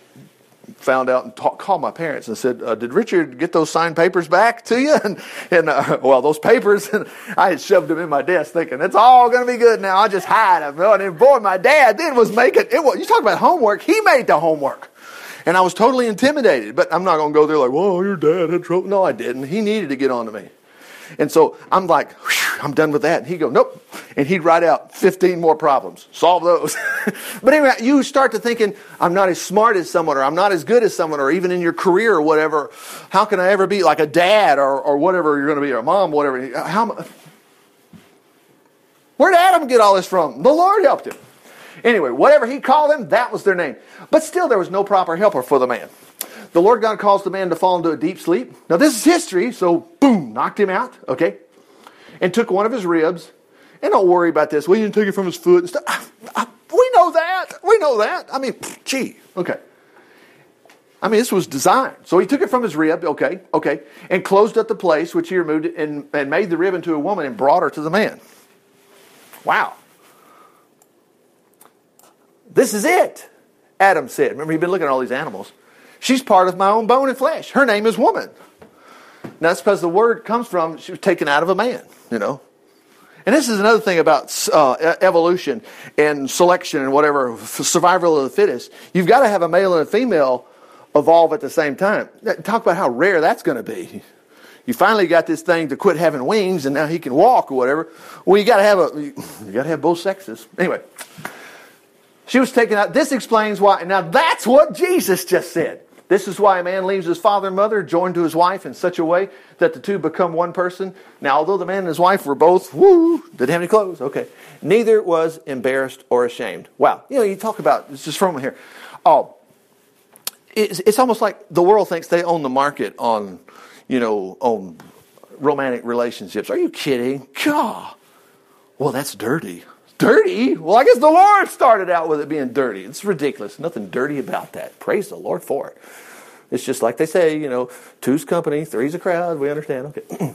found 0.76 1.08
out 1.08 1.24
and 1.24 1.34
talk, 1.36 1.58
called 1.58 1.80
my 1.80 1.90
parents 1.90 2.28
and 2.28 2.36
said, 2.36 2.62
uh, 2.62 2.74
"Did 2.74 2.92
Richard 2.92 3.38
get 3.38 3.52
those 3.52 3.70
signed 3.70 3.96
papers 3.96 4.28
back 4.28 4.64
to 4.66 4.80
you?" 4.80 4.96
And, 5.04 5.20
and 5.50 5.68
uh, 5.68 5.98
well, 6.02 6.22
those 6.22 6.38
papers, 6.38 6.88
and 6.92 7.06
I 7.36 7.50
had 7.50 7.60
shoved 7.60 7.88
them 7.88 7.98
in 7.98 8.08
my 8.08 8.22
desk, 8.22 8.52
thinking 8.52 8.80
it's 8.80 8.96
all 8.96 9.30
going 9.30 9.46
to 9.46 9.52
be 9.52 9.58
good 9.58 9.80
now. 9.80 9.96
I 9.96 10.08
just 10.08 10.26
hide 10.26 10.62
them. 10.62 11.00
And 11.00 11.18
boy, 11.18 11.38
my 11.38 11.58
dad 11.58 11.98
then 11.98 12.16
was 12.16 12.32
making 12.32 12.66
it. 12.70 12.72
You 12.72 13.04
talk 13.04 13.20
about 13.20 13.38
homework. 13.38 13.82
He 13.82 14.00
made 14.00 14.26
the 14.26 14.40
homework, 14.40 14.90
and 15.46 15.56
I 15.56 15.62
was 15.62 15.72
totally 15.72 16.06
intimidated. 16.06 16.76
But 16.76 16.92
I'm 16.92 17.04
not 17.04 17.16
going 17.16 17.32
to 17.32 17.34
go 17.34 17.46
there 17.46 17.56
like, 17.56 17.70
"Whoa, 17.70 18.02
your 18.02 18.16
dad 18.16 18.50
had 18.50 18.62
trouble." 18.62 18.88
No, 18.88 19.02
I 19.02 19.12
didn't. 19.12 19.44
He 19.44 19.60
needed 19.60 19.88
to 19.88 19.96
get 19.96 20.10
on 20.10 20.26
to 20.26 20.32
me. 20.32 20.50
And 21.18 21.30
so 21.30 21.56
I'm 21.70 21.86
like, 21.86 22.14
I'm 22.62 22.74
done 22.74 22.90
with 22.90 23.02
that. 23.02 23.20
And 23.20 23.26
he'd 23.26 23.38
go, 23.38 23.50
nope. 23.50 23.82
And 24.16 24.26
he'd 24.26 24.40
write 24.40 24.62
out 24.62 24.94
15 24.94 25.40
more 25.40 25.54
problems. 25.54 26.08
Solve 26.12 26.42
those. 26.42 26.76
but 27.42 27.54
anyway, 27.54 27.72
you 27.80 28.02
start 28.02 28.32
to 28.32 28.38
thinking, 28.38 28.74
I'm 29.00 29.14
not 29.14 29.28
as 29.28 29.40
smart 29.40 29.76
as 29.76 29.90
someone, 29.90 30.16
or 30.16 30.24
I'm 30.24 30.34
not 30.34 30.52
as 30.52 30.64
good 30.64 30.82
as 30.82 30.96
someone, 30.96 31.20
or 31.20 31.30
even 31.30 31.50
in 31.50 31.60
your 31.60 31.72
career 31.72 32.14
or 32.14 32.22
whatever. 32.22 32.70
How 33.10 33.24
can 33.24 33.40
I 33.40 33.48
ever 33.48 33.66
be 33.66 33.82
like 33.82 34.00
a 34.00 34.06
dad 34.06 34.58
or, 34.58 34.80
or 34.80 34.98
whatever 34.98 35.36
you're 35.36 35.46
going 35.46 35.60
to 35.60 35.62
be, 35.62 35.72
or 35.72 35.78
a 35.78 35.82
mom, 35.82 36.10
whatever. 36.10 36.58
How, 36.58 37.04
where 39.16 39.30
did 39.30 39.38
Adam 39.38 39.68
get 39.68 39.80
all 39.80 39.94
this 39.94 40.06
from? 40.06 40.42
The 40.42 40.52
Lord 40.52 40.82
helped 40.82 41.06
him. 41.06 41.16
Anyway, 41.86 42.10
whatever 42.10 42.46
he 42.46 42.58
called 42.58 42.90
them, 42.90 43.08
that 43.10 43.32
was 43.32 43.44
their 43.44 43.54
name. 43.54 43.76
But 44.10 44.24
still, 44.24 44.48
there 44.48 44.58
was 44.58 44.70
no 44.70 44.82
proper 44.82 45.16
helper 45.16 45.40
for 45.40 45.60
the 45.60 45.68
man. 45.68 45.88
The 46.52 46.60
Lord 46.60 46.82
God 46.82 46.98
caused 46.98 47.24
the 47.24 47.30
man 47.30 47.48
to 47.50 47.56
fall 47.56 47.76
into 47.76 47.90
a 47.90 47.96
deep 47.96 48.18
sleep. 48.18 48.54
Now, 48.68 48.76
this 48.76 48.96
is 48.96 49.04
history, 49.04 49.52
so 49.52 49.88
boom, 50.00 50.32
knocked 50.32 50.58
him 50.58 50.68
out, 50.68 50.98
okay? 51.08 51.36
And 52.20 52.34
took 52.34 52.50
one 52.50 52.66
of 52.66 52.72
his 52.72 52.84
ribs. 52.84 53.30
And 53.82 53.92
don't 53.92 54.08
worry 54.08 54.30
about 54.30 54.50
this. 54.50 54.66
We 54.66 54.78
didn't 54.78 54.94
take 54.94 55.06
it 55.06 55.12
from 55.12 55.26
his 55.26 55.36
foot 55.36 55.60
and 55.60 55.68
stuff. 55.68 55.84
Ah, 55.86 56.08
ah, 56.34 56.50
we 56.72 56.90
know 56.96 57.12
that. 57.12 57.46
We 57.62 57.78
know 57.78 57.98
that. 57.98 58.34
I 58.34 58.40
mean, 58.40 58.54
gee, 58.84 59.18
okay. 59.36 59.58
I 61.00 61.06
mean, 61.06 61.20
this 61.20 61.30
was 61.30 61.46
designed. 61.46 61.96
So 62.04 62.18
he 62.18 62.26
took 62.26 62.40
it 62.40 62.50
from 62.50 62.64
his 62.64 62.74
rib, 62.74 63.04
okay, 63.04 63.42
okay, 63.54 63.82
and 64.10 64.24
closed 64.24 64.58
up 64.58 64.66
the 64.66 64.74
place 64.74 65.14
which 65.14 65.28
he 65.28 65.36
removed 65.38 65.66
and, 65.66 66.08
and 66.12 66.30
made 66.30 66.50
the 66.50 66.56
rib 66.56 66.74
into 66.74 66.94
a 66.94 66.98
woman 66.98 67.26
and 67.26 67.36
brought 67.36 67.62
her 67.62 67.70
to 67.70 67.80
the 67.80 67.90
man. 67.90 68.20
Wow. 69.44 69.74
This 72.56 72.72
is 72.72 72.86
it, 72.86 73.28
Adam 73.78 74.08
said. 74.08 74.32
Remember, 74.32 74.50
he'd 74.50 74.62
been 74.62 74.70
looking 74.70 74.86
at 74.86 74.90
all 74.90 75.00
these 75.00 75.12
animals. 75.12 75.52
She's 76.00 76.22
part 76.22 76.48
of 76.48 76.56
my 76.56 76.70
own 76.70 76.86
bone 76.86 77.10
and 77.10 77.16
flesh. 77.16 77.50
Her 77.50 77.66
name 77.66 77.84
is 77.84 77.98
woman. 77.98 78.30
Now, 79.22 79.30
that's 79.40 79.60
because 79.60 79.82
the 79.82 79.90
word 79.90 80.24
comes 80.24 80.48
from, 80.48 80.78
she 80.78 80.92
was 80.92 80.98
taken 81.00 81.28
out 81.28 81.42
of 81.42 81.50
a 81.50 81.54
man, 81.54 81.82
you 82.10 82.18
know. 82.18 82.40
And 83.26 83.34
this 83.34 83.50
is 83.50 83.60
another 83.60 83.80
thing 83.80 83.98
about 83.98 84.48
uh, 84.50 84.96
evolution 85.02 85.60
and 85.98 86.30
selection 86.30 86.80
and 86.80 86.92
whatever, 86.92 87.36
survival 87.44 88.16
of 88.16 88.24
the 88.24 88.30
fittest. 88.30 88.72
You've 88.94 89.06
got 89.06 89.20
to 89.20 89.28
have 89.28 89.42
a 89.42 89.48
male 89.50 89.74
and 89.74 89.86
a 89.86 89.90
female 89.90 90.46
evolve 90.94 91.34
at 91.34 91.42
the 91.42 91.50
same 91.50 91.76
time. 91.76 92.08
Talk 92.42 92.62
about 92.62 92.78
how 92.78 92.88
rare 92.88 93.20
that's 93.20 93.42
going 93.42 93.56
to 93.56 93.62
be. 93.62 94.00
You 94.64 94.72
finally 94.72 95.08
got 95.08 95.26
this 95.26 95.42
thing 95.42 95.68
to 95.68 95.76
quit 95.76 95.98
having 95.98 96.24
wings 96.24 96.64
and 96.64 96.74
now 96.74 96.86
he 96.86 96.98
can 96.98 97.12
walk 97.12 97.52
or 97.52 97.58
whatever. 97.58 97.88
Well, 98.24 98.40
you 98.40 98.46
got 98.46 98.56
to 98.56 98.62
have 98.62 98.78
a, 98.78 99.00
you 99.02 99.52
got 99.52 99.64
to 99.64 99.68
have 99.68 99.82
both 99.82 99.98
sexes. 99.98 100.48
Anyway, 100.58 100.80
she 102.26 102.38
was 102.38 102.52
taken 102.52 102.76
out. 102.76 102.92
This 102.92 103.12
explains 103.12 103.60
why. 103.60 103.82
Now 103.82 104.02
that's 104.02 104.46
what 104.46 104.74
Jesus 104.74 105.24
just 105.24 105.52
said. 105.52 105.82
This 106.08 106.28
is 106.28 106.38
why 106.38 106.60
a 106.60 106.62
man 106.62 106.86
leaves 106.86 107.06
his 107.06 107.18
father 107.18 107.48
and 107.48 107.56
mother, 107.56 107.82
joined 107.82 108.14
to 108.14 108.22
his 108.22 108.36
wife 108.36 108.64
in 108.64 108.74
such 108.74 109.00
a 109.00 109.04
way 109.04 109.28
that 109.58 109.74
the 109.74 109.80
two 109.80 109.98
become 109.98 110.34
one 110.34 110.52
person. 110.52 110.94
Now, 111.20 111.38
although 111.38 111.56
the 111.56 111.66
man 111.66 111.78
and 111.78 111.88
his 111.88 111.98
wife 111.98 112.26
were 112.26 112.36
both, 112.36 112.72
woo, 112.72 113.24
didn't 113.30 113.50
have 113.50 113.60
any 113.60 113.66
clothes, 113.66 114.00
okay. 114.00 114.28
Neither 114.62 115.02
was 115.02 115.38
embarrassed 115.46 116.04
or 116.08 116.24
ashamed. 116.24 116.68
Wow. 116.78 117.02
You 117.08 117.18
know, 117.18 117.24
you 117.24 117.34
talk 117.34 117.58
about, 117.58 117.86
it's 117.90 118.04
just 118.04 118.18
from 118.18 118.38
here. 118.38 118.54
Oh, 119.04 119.34
it's, 120.54 120.78
it's 120.80 121.00
almost 121.00 121.20
like 121.20 121.44
the 121.50 121.62
world 121.62 121.88
thinks 121.88 122.06
they 122.06 122.22
own 122.22 122.42
the 122.42 122.48
market 122.48 122.94
on, 122.98 123.40
you 123.88 123.98
know, 123.98 124.36
on 124.38 124.78
romantic 125.38 125.84
relationships. 125.84 126.50
Are 126.50 126.58
you 126.58 126.70
kidding? 126.70 127.26
God. 127.44 127.94
Well, 128.78 128.92
that's 128.92 129.14
dirty. 129.16 129.64
Dirty? 129.98 130.56
Well, 130.56 130.76
I 130.76 130.84
guess 130.84 130.98
the 130.98 131.06
Lord 131.06 131.48
started 131.48 131.88
out 131.88 132.08
with 132.08 132.20
it 132.20 132.28
being 132.28 132.52
dirty. 132.52 132.84
It's 132.84 133.04
ridiculous. 133.04 133.58
Nothing 133.58 133.88
dirty 133.88 134.18
about 134.18 134.52
that. 134.52 134.78
Praise 134.78 135.08
the 135.08 135.16
Lord 135.16 135.42
for 135.42 135.68
it. 135.68 135.78
It's 136.50 136.64
just 136.64 136.82
like 136.82 136.96
they 136.96 137.06
say, 137.06 137.38
you 137.38 137.48
know, 137.48 137.70
two's 138.00 138.24
company, 138.24 138.64
three's 138.64 138.94
a 138.94 138.98
crowd. 138.98 139.38
We 139.38 139.50
understand. 139.50 139.86
Okay. 139.86 140.02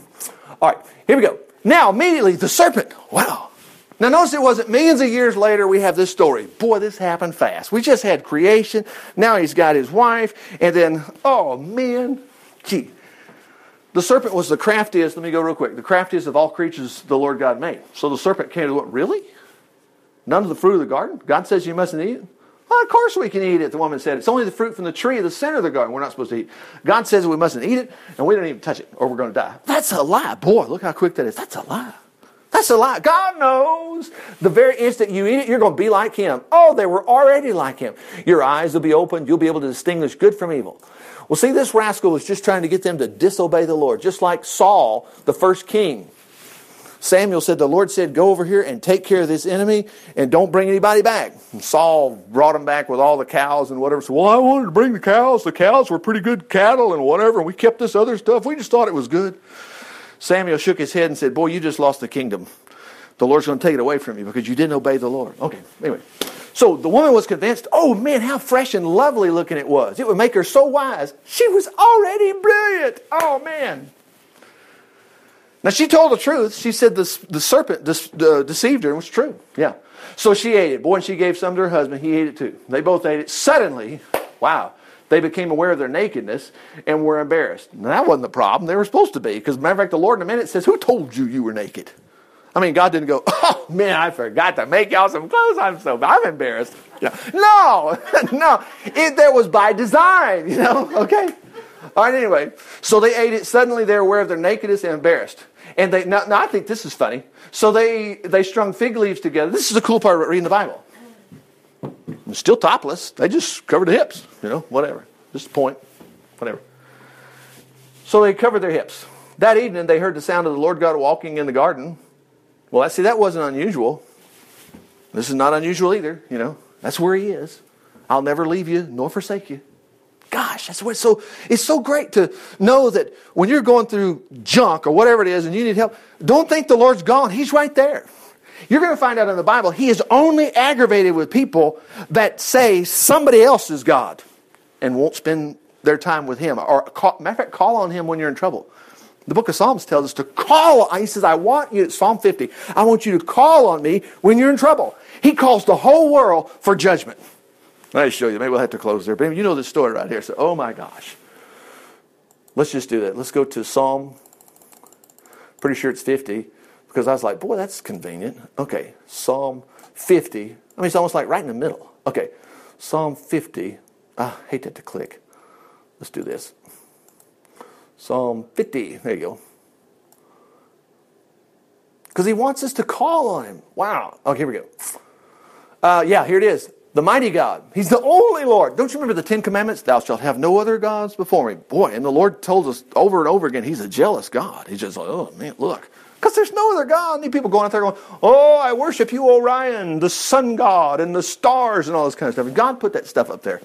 All 0.60 0.70
right, 0.70 0.78
here 1.06 1.16
we 1.16 1.22
go. 1.22 1.38
Now, 1.64 1.90
immediately, 1.90 2.36
the 2.36 2.48
serpent. 2.48 2.92
Wow. 3.10 3.50
Now, 4.00 4.08
notice 4.08 4.34
it 4.34 4.42
wasn't 4.42 4.68
millions 4.68 5.00
of 5.00 5.08
years 5.08 5.36
later 5.36 5.68
we 5.68 5.80
have 5.80 5.94
this 5.94 6.10
story. 6.10 6.46
Boy, 6.46 6.80
this 6.80 6.98
happened 6.98 7.36
fast. 7.36 7.70
We 7.70 7.80
just 7.82 8.02
had 8.02 8.24
creation. 8.24 8.84
Now 9.16 9.36
he's 9.36 9.54
got 9.54 9.76
his 9.76 9.92
wife. 9.92 10.34
And 10.60 10.74
then, 10.74 11.04
oh, 11.24 11.56
man. 11.56 12.20
Gee. 12.64 12.90
The 13.92 14.02
serpent 14.02 14.34
was 14.34 14.48
the 14.48 14.56
craftiest. 14.56 15.16
Let 15.16 15.22
me 15.22 15.30
go 15.30 15.40
real 15.40 15.54
quick. 15.54 15.76
The 15.76 15.82
craftiest 15.82 16.26
of 16.26 16.34
all 16.34 16.50
creatures 16.50 17.02
the 17.02 17.16
Lord 17.16 17.38
God 17.38 17.60
made. 17.60 17.80
So 17.94 18.08
the 18.08 18.18
serpent 18.18 18.50
came 18.50 18.66
to 18.66 18.74
what? 18.74 18.92
Really? 18.92 19.22
None 20.26 20.42
of 20.42 20.48
the 20.48 20.54
fruit 20.54 20.74
of 20.74 20.80
the 20.80 20.86
garden? 20.86 21.20
God 21.26 21.46
says 21.46 21.66
you 21.66 21.74
mustn't 21.74 22.02
eat 22.02 22.16
it? 22.16 22.26
of 22.82 22.88
course 22.88 23.16
we 23.16 23.28
can 23.28 23.42
eat 23.42 23.60
it, 23.60 23.70
the 23.70 23.78
woman 23.78 23.98
said. 23.98 24.18
It's 24.18 24.28
only 24.28 24.44
the 24.44 24.50
fruit 24.50 24.74
from 24.74 24.84
the 24.84 24.92
tree 24.92 25.18
of 25.18 25.24
the 25.24 25.30
center 25.30 25.58
of 25.58 25.62
the 25.62 25.70
garden 25.70 25.92
we're 25.92 26.00
not 26.00 26.10
supposed 26.10 26.30
to 26.30 26.36
eat. 26.36 26.50
God 26.84 27.06
says 27.06 27.26
we 27.26 27.36
mustn't 27.36 27.64
eat 27.64 27.78
it, 27.78 27.92
and 28.18 28.26
we 28.26 28.34
don't 28.34 28.46
even 28.46 28.60
touch 28.60 28.80
it, 28.80 28.88
or 28.96 29.08
we're 29.08 29.16
going 29.16 29.30
to 29.30 29.34
die. 29.34 29.56
That's 29.66 29.92
a 29.92 30.02
lie. 30.02 30.34
Boy, 30.36 30.66
look 30.66 30.82
how 30.82 30.92
quick 30.92 31.14
that 31.16 31.26
is. 31.26 31.34
That's 31.34 31.56
a 31.56 31.62
lie. 31.62 31.94
That's 32.50 32.70
a 32.70 32.76
lie. 32.76 33.00
God 33.00 33.38
knows. 33.38 34.10
The 34.40 34.50
very 34.50 34.76
instant 34.76 35.10
you 35.10 35.26
eat 35.26 35.40
it, 35.40 35.48
you're 35.48 35.58
going 35.58 35.72
to 35.72 35.82
be 35.82 35.88
like 35.88 36.14
Him. 36.14 36.42
Oh, 36.50 36.74
they 36.74 36.86
were 36.86 37.06
already 37.06 37.52
like 37.52 37.78
Him. 37.78 37.94
Your 38.26 38.42
eyes 38.42 38.74
will 38.74 38.80
be 38.80 38.94
opened. 38.94 39.28
You'll 39.28 39.38
be 39.38 39.46
able 39.46 39.60
to 39.62 39.68
distinguish 39.68 40.14
good 40.14 40.34
from 40.34 40.52
evil. 40.52 40.80
Well, 41.28 41.36
see, 41.36 41.52
this 41.52 41.72
rascal 41.72 42.10
was 42.10 42.26
just 42.26 42.44
trying 42.44 42.62
to 42.62 42.68
get 42.68 42.82
them 42.82 42.98
to 42.98 43.08
disobey 43.08 43.64
the 43.64 43.74
Lord, 43.74 44.02
just 44.02 44.20
like 44.20 44.44
Saul, 44.44 45.08
the 45.24 45.32
first 45.32 45.66
king. 45.66 46.10
Samuel 47.02 47.40
said, 47.40 47.58
The 47.58 47.68
Lord 47.68 47.90
said, 47.90 48.14
Go 48.14 48.30
over 48.30 48.44
here 48.44 48.62
and 48.62 48.80
take 48.80 49.04
care 49.04 49.22
of 49.22 49.28
this 49.28 49.44
enemy 49.44 49.86
and 50.14 50.30
don't 50.30 50.52
bring 50.52 50.68
anybody 50.68 51.02
back. 51.02 51.34
And 51.52 51.62
Saul 51.62 52.14
brought 52.14 52.54
him 52.54 52.64
back 52.64 52.88
with 52.88 53.00
all 53.00 53.18
the 53.18 53.24
cows 53.24 53.72
and 53.72 53.80
whatever. 53.80 54.00
So, 54.00 54.14
well, 54.14 54.28
I 54.28 54.36
wanted 54.36 54.66
to 54.66 54.70
bring 54.70 54.92
the 54.92 55.00
cows. 55.00 55.42
The 55.42 55.50
cows 55.50 55.90
were 55.90 55.98
pretty 55.98 56.20
good 56.20 56.48
cattle 56.48 56.94
and 56.94 57.02
whatever. 57.02 57.38
And 57.38 57.46
we 57.46 57.54
kept 57.54 57.80
this 57.80 57.96
other 57.96 58.16
stuff. 58.18 58.46
We 58.46 58.54
just 58.54 58.70
thought 58.70 58.86
it 58.86 58.94
was 58.94 59.08
good. 59.08 59.36
Samuel 60.20 60.58
shook 60.58 60.78
his 60.78 60.92
head 60.92 61.06
and 61.06 61.18
said, 61.18 61.34
Boy, 61.34 61.46
you 61.46 61.58
just 61.58 61.80
lost 61.80 61.98
the 61.98 62.06
kingdom. 62.06 62.46
The 63.18 63.26
Lord's 63.26 63.46
going 63.46 63.58
to 63.58 63.66
take 63.66 63.74
it 63.74 63.80
away 63.80 63.98
from 63.98 64.16
you 64.16 64.24
because 64.24 64.46
you 64.46 64.54
didn't 64.54 64.74
obey 64.74 64.96
the 64.96 65.10
Lord. 65.10 65.38
Okay, 65.40 65.58
anyway. 65.80 65.98
So 66.54 66.76
the 66.76 66.88
woman 66.88 67.12
was 67.12 67.26
convinced, 67.26 67.66
oh 67.72 67.94
man, 67.94 68.20
how 68.20 68.38
fresh 68.38 68.74
and 68.74 68.86
lovely 68.86 69.30
looking 69.30 69.58
it 69.58 69.66
was. 69.66 69.98
It 69.98 70.06
would 70.06 70.16
make 70.16 70.34
her 70.34 70.44
so 70.44 70.66
wise. 70.66 71.14
She 71.24 71.48
was 71.48 71.66
already 71.66 72.32
brilliant. 72.40 73.00
Oh 73.10 73.40
man. 73.44 73.90
Now 75.62 75.70
she 75.70 75.86
told 75.86 76.12
the 76.12 76.16
truth. 76.16 76.56
She 76.56 76.72
said 76.72 76.96
the, 76.96 77.26
the 77.30 77.40
serpent 77.40 77.84
de- 77.84 78.44
deceived 78.44 78.84
her 78.84 78.90
and 78.90 78.96
was 78.96 79.08
true. 79.08 79.38
Yeah. 79.56 79.74
So 80.16 80.34
she 80.34 80.54
ate 80.54 80.72
it. 80.72 80.82
Boy, 80.82 80.96
and 80.96 81.04
she 81.04 81.16
gave 81.16 81.38
some 81.38 81.54
to 81.56 81.62
her 81.62 81.68
husband. 81.68 82.00
He 82.02 82.16
ate 82.16 82.28
it 82.28 82.36
too. 82.36 82.58
They 82.68 82.80
both 82.80 83.06
ate 83.06 83.20
it. 83.20 83.30
Suddenly, 83.30 84.00
wow, 84.40 84.72
they 85.08 85.20
became 85.20 85.50
aware 85.50 85.70
of 85.70 85.78
their 85.78 85.88
nakedness 85.88 86.52
and 86.86 87.04
were 87.04 87.20
embarrassed. 87.20 87.72
Now, 87.74 87.90
that 87.90 88.06
wasn't 88.06 88.22
the 88.22 88.28
problem. 88.28 88.66
They 88.66 88.76
were 88.76 88.84
supposed 88.84 89.12
to 89.14 89.20
be. 89.20 89.34
Because, 89.34 89.58
matter 89.58 89.72
of 89.72 89.78
fact, 89.78 89.90
the 89.92 89.98
Lord 89.98 90.18
in 90.18 90.22
a 90.22 90.26
minute 90.26 90.48
says, 90.48 90.64
Who 90.64 90.76
told 90.76 91.16
you 91.16 91.26
you 91.26 91.42
were 91.42 91.52
naked? 91.52 91.90
I 92.54 92.60
mean, 92.60 92.74
God 92.74 92.92
didn't 92.92 93.08
go, 93.08 93.22
Oh, 93.26 93.66
man, 93.68 93.94
I 93.94 94.10
forgot 94.10 94.56
to 94.56 94.66
make 94.66 94.90
y'all 94.90 95.08
some 95.08 95.28
clothes. 95.28 95.58
I'm 95.58 95.80
so, 95.80 95.98
I'm 96.02 96.26
embarrassed. 96.26 96.74
No, 97.00 97.98
no. 98.32 98.64
It, 98.84 99.16
that 99.16 99.32
was 99.32 99.48
by 99.48 99.72
design, 99.72 100.48
you 100.50 100.56
know, 100.56 100.90
okay? 101.02 101.28
All 101.96 102.04
right, 102.04 102.14
anyway. 102.14 102.52
So 102.80 103.00
they 103.00 103.14
ate 103.14 103.32
it. 103.32 103.46
Suddenly 103.46 103.84
they're 103.84 104.00
aware 104.00 104.20
of 104.20 104.28
their 104.28 104.36
nakedness 104.36 104.84
and 104.84 104.94
embarrassed. 104.94 105.44
And 105.76 105.92
they 105.92 106.04
now, 106.04 106.24
now 106.26 106.40
I 106.42 106.46
think 106.46 106.66
this 106.66 106.84
is 106.84 106.94
funny. 106.94 107.22
So 107.50 107.72
they 107.72 108.16
they 108.16 108.42
strung 108.42 108.72
fig 108.72 108.96
leaves 108.96 109.20
together. 109.20 109.50
This 109.50 109.70
is 109.70 109.74
the 109.74 109.80
cool 109.80 110.00
part 110.00 110.16
about 110.16 110.28
reading 110.28 110.44
the 110.44 110.50
Bible. 110.50 110.84
Still 112.32 112.56
topless. 112.56 113.10
They 113.10 113.28
just 113.28 113.66
covered 113.66 113.88
the 113.88 113.92
hips. 113.92 114.26
You 114.42 114.48
know, 114.48 114.60
whatever. 114.68 115.06
Just 115.32 115.52
point. 115.52 115.78
Whatever. 116.38 116.60
So 118.04 118.22
they 118.22 118.34
covered 118.34 118.60
their 118.60 118.70
hips. 118.70 119.06
That 119.38 119.56
evening 119.56 119.86
they 119.86 119.98
heard 119.98 120.14
the 120.14 120.20
sound 120.20 120.46
of 120.46 120.52
the 120.52 120.58
Lord 120.58 120.80
God 120.80 120.96
walking 120.96 121.38
in 121.38 121.46
the 121.46 121.52
garden. 121.52 121.98
Well, 122.70 122.82
I 122.82 122.88
see 122.88 123.02
that 123.02 123.18
wasn't 123.18 123.44
unusual. 123.44 124.02
This 125.12 125.28
is 125.28 125.34
not 125.34 125.52
unusual 125.52 125.94
either. 125.94 126.22
You 126.30 126.38
know, 126.38 126.56
that's 126.80 126.98
where 126.98 127.14
He 127.14 127.28
is. 127.28 127.60
I'll 128.08 128.22
never 128.22 128.46
leave 128.46 128.68
you 128.68 128.82
nor 128.82 129.08
forsake 129.10 129.50
you 129.50 129.60
gosh, 130.32 130.66
that's 130.66 130.82
what 130.82 130.96
so 130.96 131.22
it's 131.48 131.62
so 131.62 131.78
great 131.78 132.12
to 132.12 132.34
know 132.58 132.90
that 132.90 133.14
when 133.34 133.48
you're 133.48 133.62
going 133.62 133.86
through 133.86 134.24
junk 134.42 134.86
or 134.86 134.90
whatever 134.90 135.22
it 135.22 135.28
is 135.28 135.46
and 135.46 135.54
you 135.54 135.62
need 135.62 135.76
help, 135.76 135.94
don't 136.24 136.48
think 136.48 136.66
the 136.66 136.76
Lord's 136.76 137.04
gone. 137.04 137.30
He's 137.30 137.52
right 137.52 137.72
there. 137.72 138.06
You're 138.68 138.80
going 138.80 138.92
to 138.92 138.96
find 138.96 139.18
out 139.18 139.28
in 139.28 139.36
the 139.36 139.42
Bible, 139.42 139.70
he 139.70 139.88
is 139.88 140.02
only 140.10 140.50
aggravated 140.50 141.14
with 141.14 141.30
people 141.30 141.80
that 142.10 142.40
say 142.40 142.84
somebody 142.84 143.42
else 143.42 143.70
is 143.70 143.84
God 143.84 144.22
and 144.80 144.96
won't 144.96 145.14
spend 145.14 145.58
their 145.82 145.98
time 145.98 146.26
with 146.26 146.38
him. 146.38 146.58
Or, 146.58 146.82
call, 146.82 147.16
matter 147.20 147.32
of 147.32 147.36
fact, 147.38 147.50
call 147.52 147.76
on 147.76 147.90
him 147.90 148.06
when 148.06 148.18
you're 148.18 148.28
in 148.28 148.34
trouble. 148.34 148.68
The 149.26 149.34
book 149.34 149.48
of 149.48 149.54
Psalms 149.54 149.84
tells 149.84 150.06
us 150.06 150.14
to 150.14 150.24
call. 150.24 150.92
He 150.94 151.06
says, 151.06 151.24
I 151.24 151.34
want 151.34 151.72
you, 151.72 151.90
Psalm 151.90 152.18
50, 152.18 152.48
I 152.74 152.82
want 152.84 153.04
you 153.04 153.18
to 153.18 153.24
call 153.24 153.68
on 153.68 153.82
me 153.82 154.02
when 154.20 154.38
you're 154.38 154.50
in 154.50 154.56
trouble. 154.56 154.96
He 155.22 155.32
calls 155.34 155.64
the 155.64 155.76
whole 155.76 156.12
world 156.12 156.50
for 156.60 156.74
judgment. 156.74 157.18
Let 157.94 158.04
me 158.06 158.10
show 158.10 158.28
you. 158.28 158.38
Maybe 158.38 158.50
we'll 158.50 158.60
have 158.60 158.70
to 158.70 158.78
close 158.78 159.04
there. 159.06 159.16
But 159.16 159.36
you 159.36 159.42
know 159.42 159.54
the 159.54 159.64
story 159.64 159.92
right 159.92 160.08
here. 160.08 160.22
So, 160.22 160.34
oh 160.38 160.54
my 160.54 160.72
gosh. 160.72 161.16
Let's 162.54 162.72
just 162.72 162.88
do 162.88 163.00
that. 163.00 163.16
Let's 163.16 163.30
go 163.30 163.44
to 163.44 163.64
Psalm. 163.64 164.16
Pretty 165.60 165.78
sure 165.78 165.90
it's 165.90 166.02
50 166.02 166.46
because 166.88 167.06
I 167.06 167.12
was 167.12 167.22
like, 167.22 167.40
boy, 167.40 167.56
that's 167.56 167.80
convenient. 167.80 168.38
Okay, 168.58 168.94
Psalm 169.06 169.62
50. 169.94 170.40
I 170.40 170.44
mean, 170.44 170.86
it's 170.86 170.96
almost 170.96 171.14
like 171.14 171.28
right 171.28 171.40
in 171.40 171.48
the 171.48 171.54
middle. 171.54 171.92
Okay, 172.06 172.30
Psalm 172.78 173.14
50. 173.14 173.78
Ah, 174.18 174.40
I 174.44 174.50
hate 174.50 174.62
that 174.62 174.74
to 174.74 174.82
click. 174.82 175.22
Let's 176.00 176.10
do 176.10 176.22
this. 176.22 176.52
Psalm 177.96 178.46
50. 178.54 178.98
There 178.98 179.14
you 179.14 179.20
go. 179.20 179.40
Because 182.08 182.26
he 182.26 182.32
wants 182.32 182.62
us 182.62 182.72
to 182.74 182.82
call 182.82 183.28
on 183.28 183.44
him. 183.44 183.62
Wow. 183.74 184.18
Okay, 184.26 184.38
here 184.38 184.46
we 184.46 184.54
go. 184.54 184.66
Uh, 185.82 186.04
yeah, 186.06 186.26
here 186.26 186.38
it 186.38 186.44
is 186.44 186.70
the 186.94 187.02
mighty 187.02 187.30
God. 187.30 187.62
He's 187.74 187.88
the 187.88 188.00
only 188.00 188.44
Lord. 188.44 188.76
Don't 188.76 188.92
you 188.92 189.00
remember 189.00 189.20
the 189.20 189.26
Ten 189.26 189.42
Commandments? 189.42 189.82
Thou 189.82 190.00
shalt 190.00 190.20
have 190.20 190.38
no 190.38 190.58
other 190.58 190.78
gods 190.78 191.16
before 191.16 191.48
me. 191.48 191.54
Boy, 191.54 191.92
and 191.92 192.04
the 192.04 192.12
Lord 192.12 192.42
told 192.42 192.66
us 192.66 192.84
over 192.94 193.20
and 193.20 193.28
over 193.28 193.46
again, 193.46 193.64
He's 193.64 193.80
a 193.80 193.88
jealous 193.88 194.28
God. 194.28 194.68
He's 194.68 194.80
just 194.80 194.96
like, 194.96 195.08
oh 195.08 195.32
man, 195.36 195.54
look. 195.58 195.90
Because 196.16 196.36
there's 196.36 196.52
no 196.52 196.72
other 196.72 196.84
God. 196.84 197.20
And 197.20 197.32
people 197.32 197.50
going 197.50 197.64
out 197.64 197.72
there 197.72 197.80
going, 197.80 197.96
oh, 198.22 198.56
I 198.56 198.74
worship 198.74 199.10
you, 199.10 199.28
Orion, 199.28 199.98
the 199.98 200.10
sun 200.10 200.54
god, 200.54 201.00
and 201.00 201.14
the 201.14 201.22
stars, 201.22 201.88
and 201.88 201.96
all 201.96 202.04
this 202.04 202.14
kind 202.14 202.28
of 202.28 202.34
stuff. 202.34 202.46
And 202.46 202.54
God 202.54 202.78
put 202.78 202.92
that 202.92 203.06
stuff 203.06 203.28
up 203.28 203.42
there. 203.42 203.60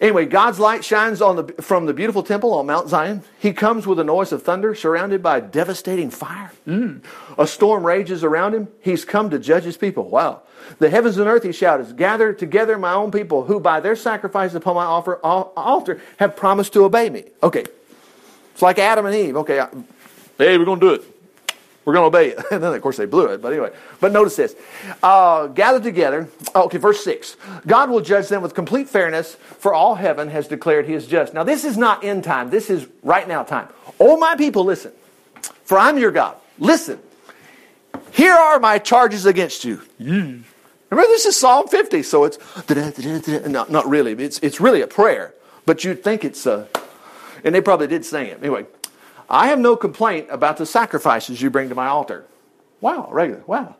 Anyway, 0.00 0.26
God's 0.26 0.58
light 0.58 0.84
shines 0.84 1.22
on 1.22 1.36
the, 1.36 1.44
from 1.62 1.86
the 1.86 1.94
beautiful 1.94 2.22
temple 2.22 2.52
on 2.54 2.66
Mount 2.66 2.88
Zion. 2.88 3.22
He 3.38 3.52
comes 3.52 3.86
with 3.86 3.98
a 3.98 4.04
noise 4.04 4.32
of 4.32 4.42
thunder, 4.42 4.74
surrounded 4.74 5.22
by 5.22 5.40
devastating 5.40 6.10
fire. 6.10 6.52
Mm. 6.66 7.04
A 7.38 7.46
storm 7.46 7.84
rages 7.84 8.24
around 8.24 8.54
him. 8.54 8.68
He's 8.80 9.04
come 9.04 9.30
to 9.30 9.38
judge 9.38 9.64
his 9.64 9.76
people. 9.76 10.08
Wow. 10.08 10.42
The 10.78 10.90
heavens 10.90 11.18
and 11.18 11.28
earth, 11.28 11.42
he 11.42 11.52
shouted, 11.52 11.96
gather 11.96 12.32
together 12.32 12.78
my 12.78 12.94
own 12.94 13.10
people 13.10 13.44
who 13.44 13.60
by 13.60 13.80
their 13.80 13.96
sacrifice 13.96 14.54
upon 14.54 14.74
my 14.74 14.84
offer, 14.84 15.16
altar 15.22 16.00
have 16.18 16.36
promised 16.36 16.72
to 16.72 16.84
obey 16.84 17.10
me. 17.10 17.24
Okay. 17.42 17.64
It's 18.52 18.62
like 18.62 18.78
Adam 18.78 19.06
and 19.06 19.14
Eve. 19.14 19.36
Okay. 19.36 19.64
Hey, 20.38 20.58
we're 20.58 20.64
going 20.64 20.80
to 20.80 20.86
do 20.86 20.94
it. 20.94 21.13
We're 21.84 21.92
going 21.92 22.10
to 22.10 22.16
obey 22.16 22.28
it. 22.30 22.44
And 22.50 22.62
then, 22.62 22.72
of 22.72 22.82
course, 22.82 22.96
they 22.96 23.06
blew 23.06 23.26
it. 23.26 23.42
But 23.42 23.52
anyway, 23.52 23.72
but 24.00 24.12
notice 24.12 24.36
this. 24.36 24.56
Uh, 25.02 25.48
gather 25.48 25.80
together. 25.80 26.28
Okay, 26.54 26.78
verse 26.78 27.04
6. 27.04 27.36
God 27.66 27.90
will 27.90 28.00
judge 28.00 28.28
them 28.28 28.42
with 28.42 28.54
complete 28.54 28.88
fairness, 28.88 29.34
for 29.34 29.74
all 29.74 29.96
heaven 29.96 30.28
has 30.28 30.48
declared 30.48 30.86
he 30.86 30.94
is 30.94 31.06
just. 31.06 31.34
Now, 31.34 31.44
this 31.44 31.64
is 31.64 31.76
not 31.76 32.04
end 32.04 32.24
time. 32.24 32.50
This 32.50 32.70
is 32.70 32.86
right 33.02 33.26
now 33.26 33.42
time. 33.42 33.68
Oh, 34.00 34.16
my 34.16 34.36
people, 34.36 34.64
listen. 34.64 34.92
For 35.64 35.78
I'm 35.78 35.98
your 35.98 36.10
God. 36.10 36.36
Listen. 36.58 37.00
Here 38.12 38.34
are 38.34 38.60
my 38.60 38.78
charges 38.78 39.26
against 39.26 39.64
you. 39.64 39.82
Remember, 40.90 41.10
this 41.10 41.26
is 41.26 41.36
Psalm 41.38 41.66
50, 41.66 42.02
so 42.04 42.24
it's 42.24 42.38
not, 43.48 43.70
not 43.70 43.88
really. 43.88 44.12
It's, 44.12 44.38
it's 44.38 44.60
really 44.60 44.80
a 44.82 44.86
prayer, 44.86 45.34
but 45.66 45.82
you'd 45.82 46.04
think 46.04 46.24
it's 46.24 46.46
a, 46.46 46.68
and 47.42 47.54
they 47.54 47.60
probably 47.60 47.88
did 47.88 48.04
sing 48.04 48.28
it. 48.28 48.38
Anyway, 48.38 48.66
I 49.28 49.48
have 49.48 49.58
no 49.58 49.76
complaint 49.76 50.28
about 50.30 50.56
the 50.56 50.66
sacrifices 50.66 51.40
you 51.40 51.50
bring 51.50 51.68
to 51.68 51.74
my 51.74 51.86
altar. 51.86 52.24
Wow, 52.80 53.08
regular. 53.10 53.42
Wow. 53.46 53.76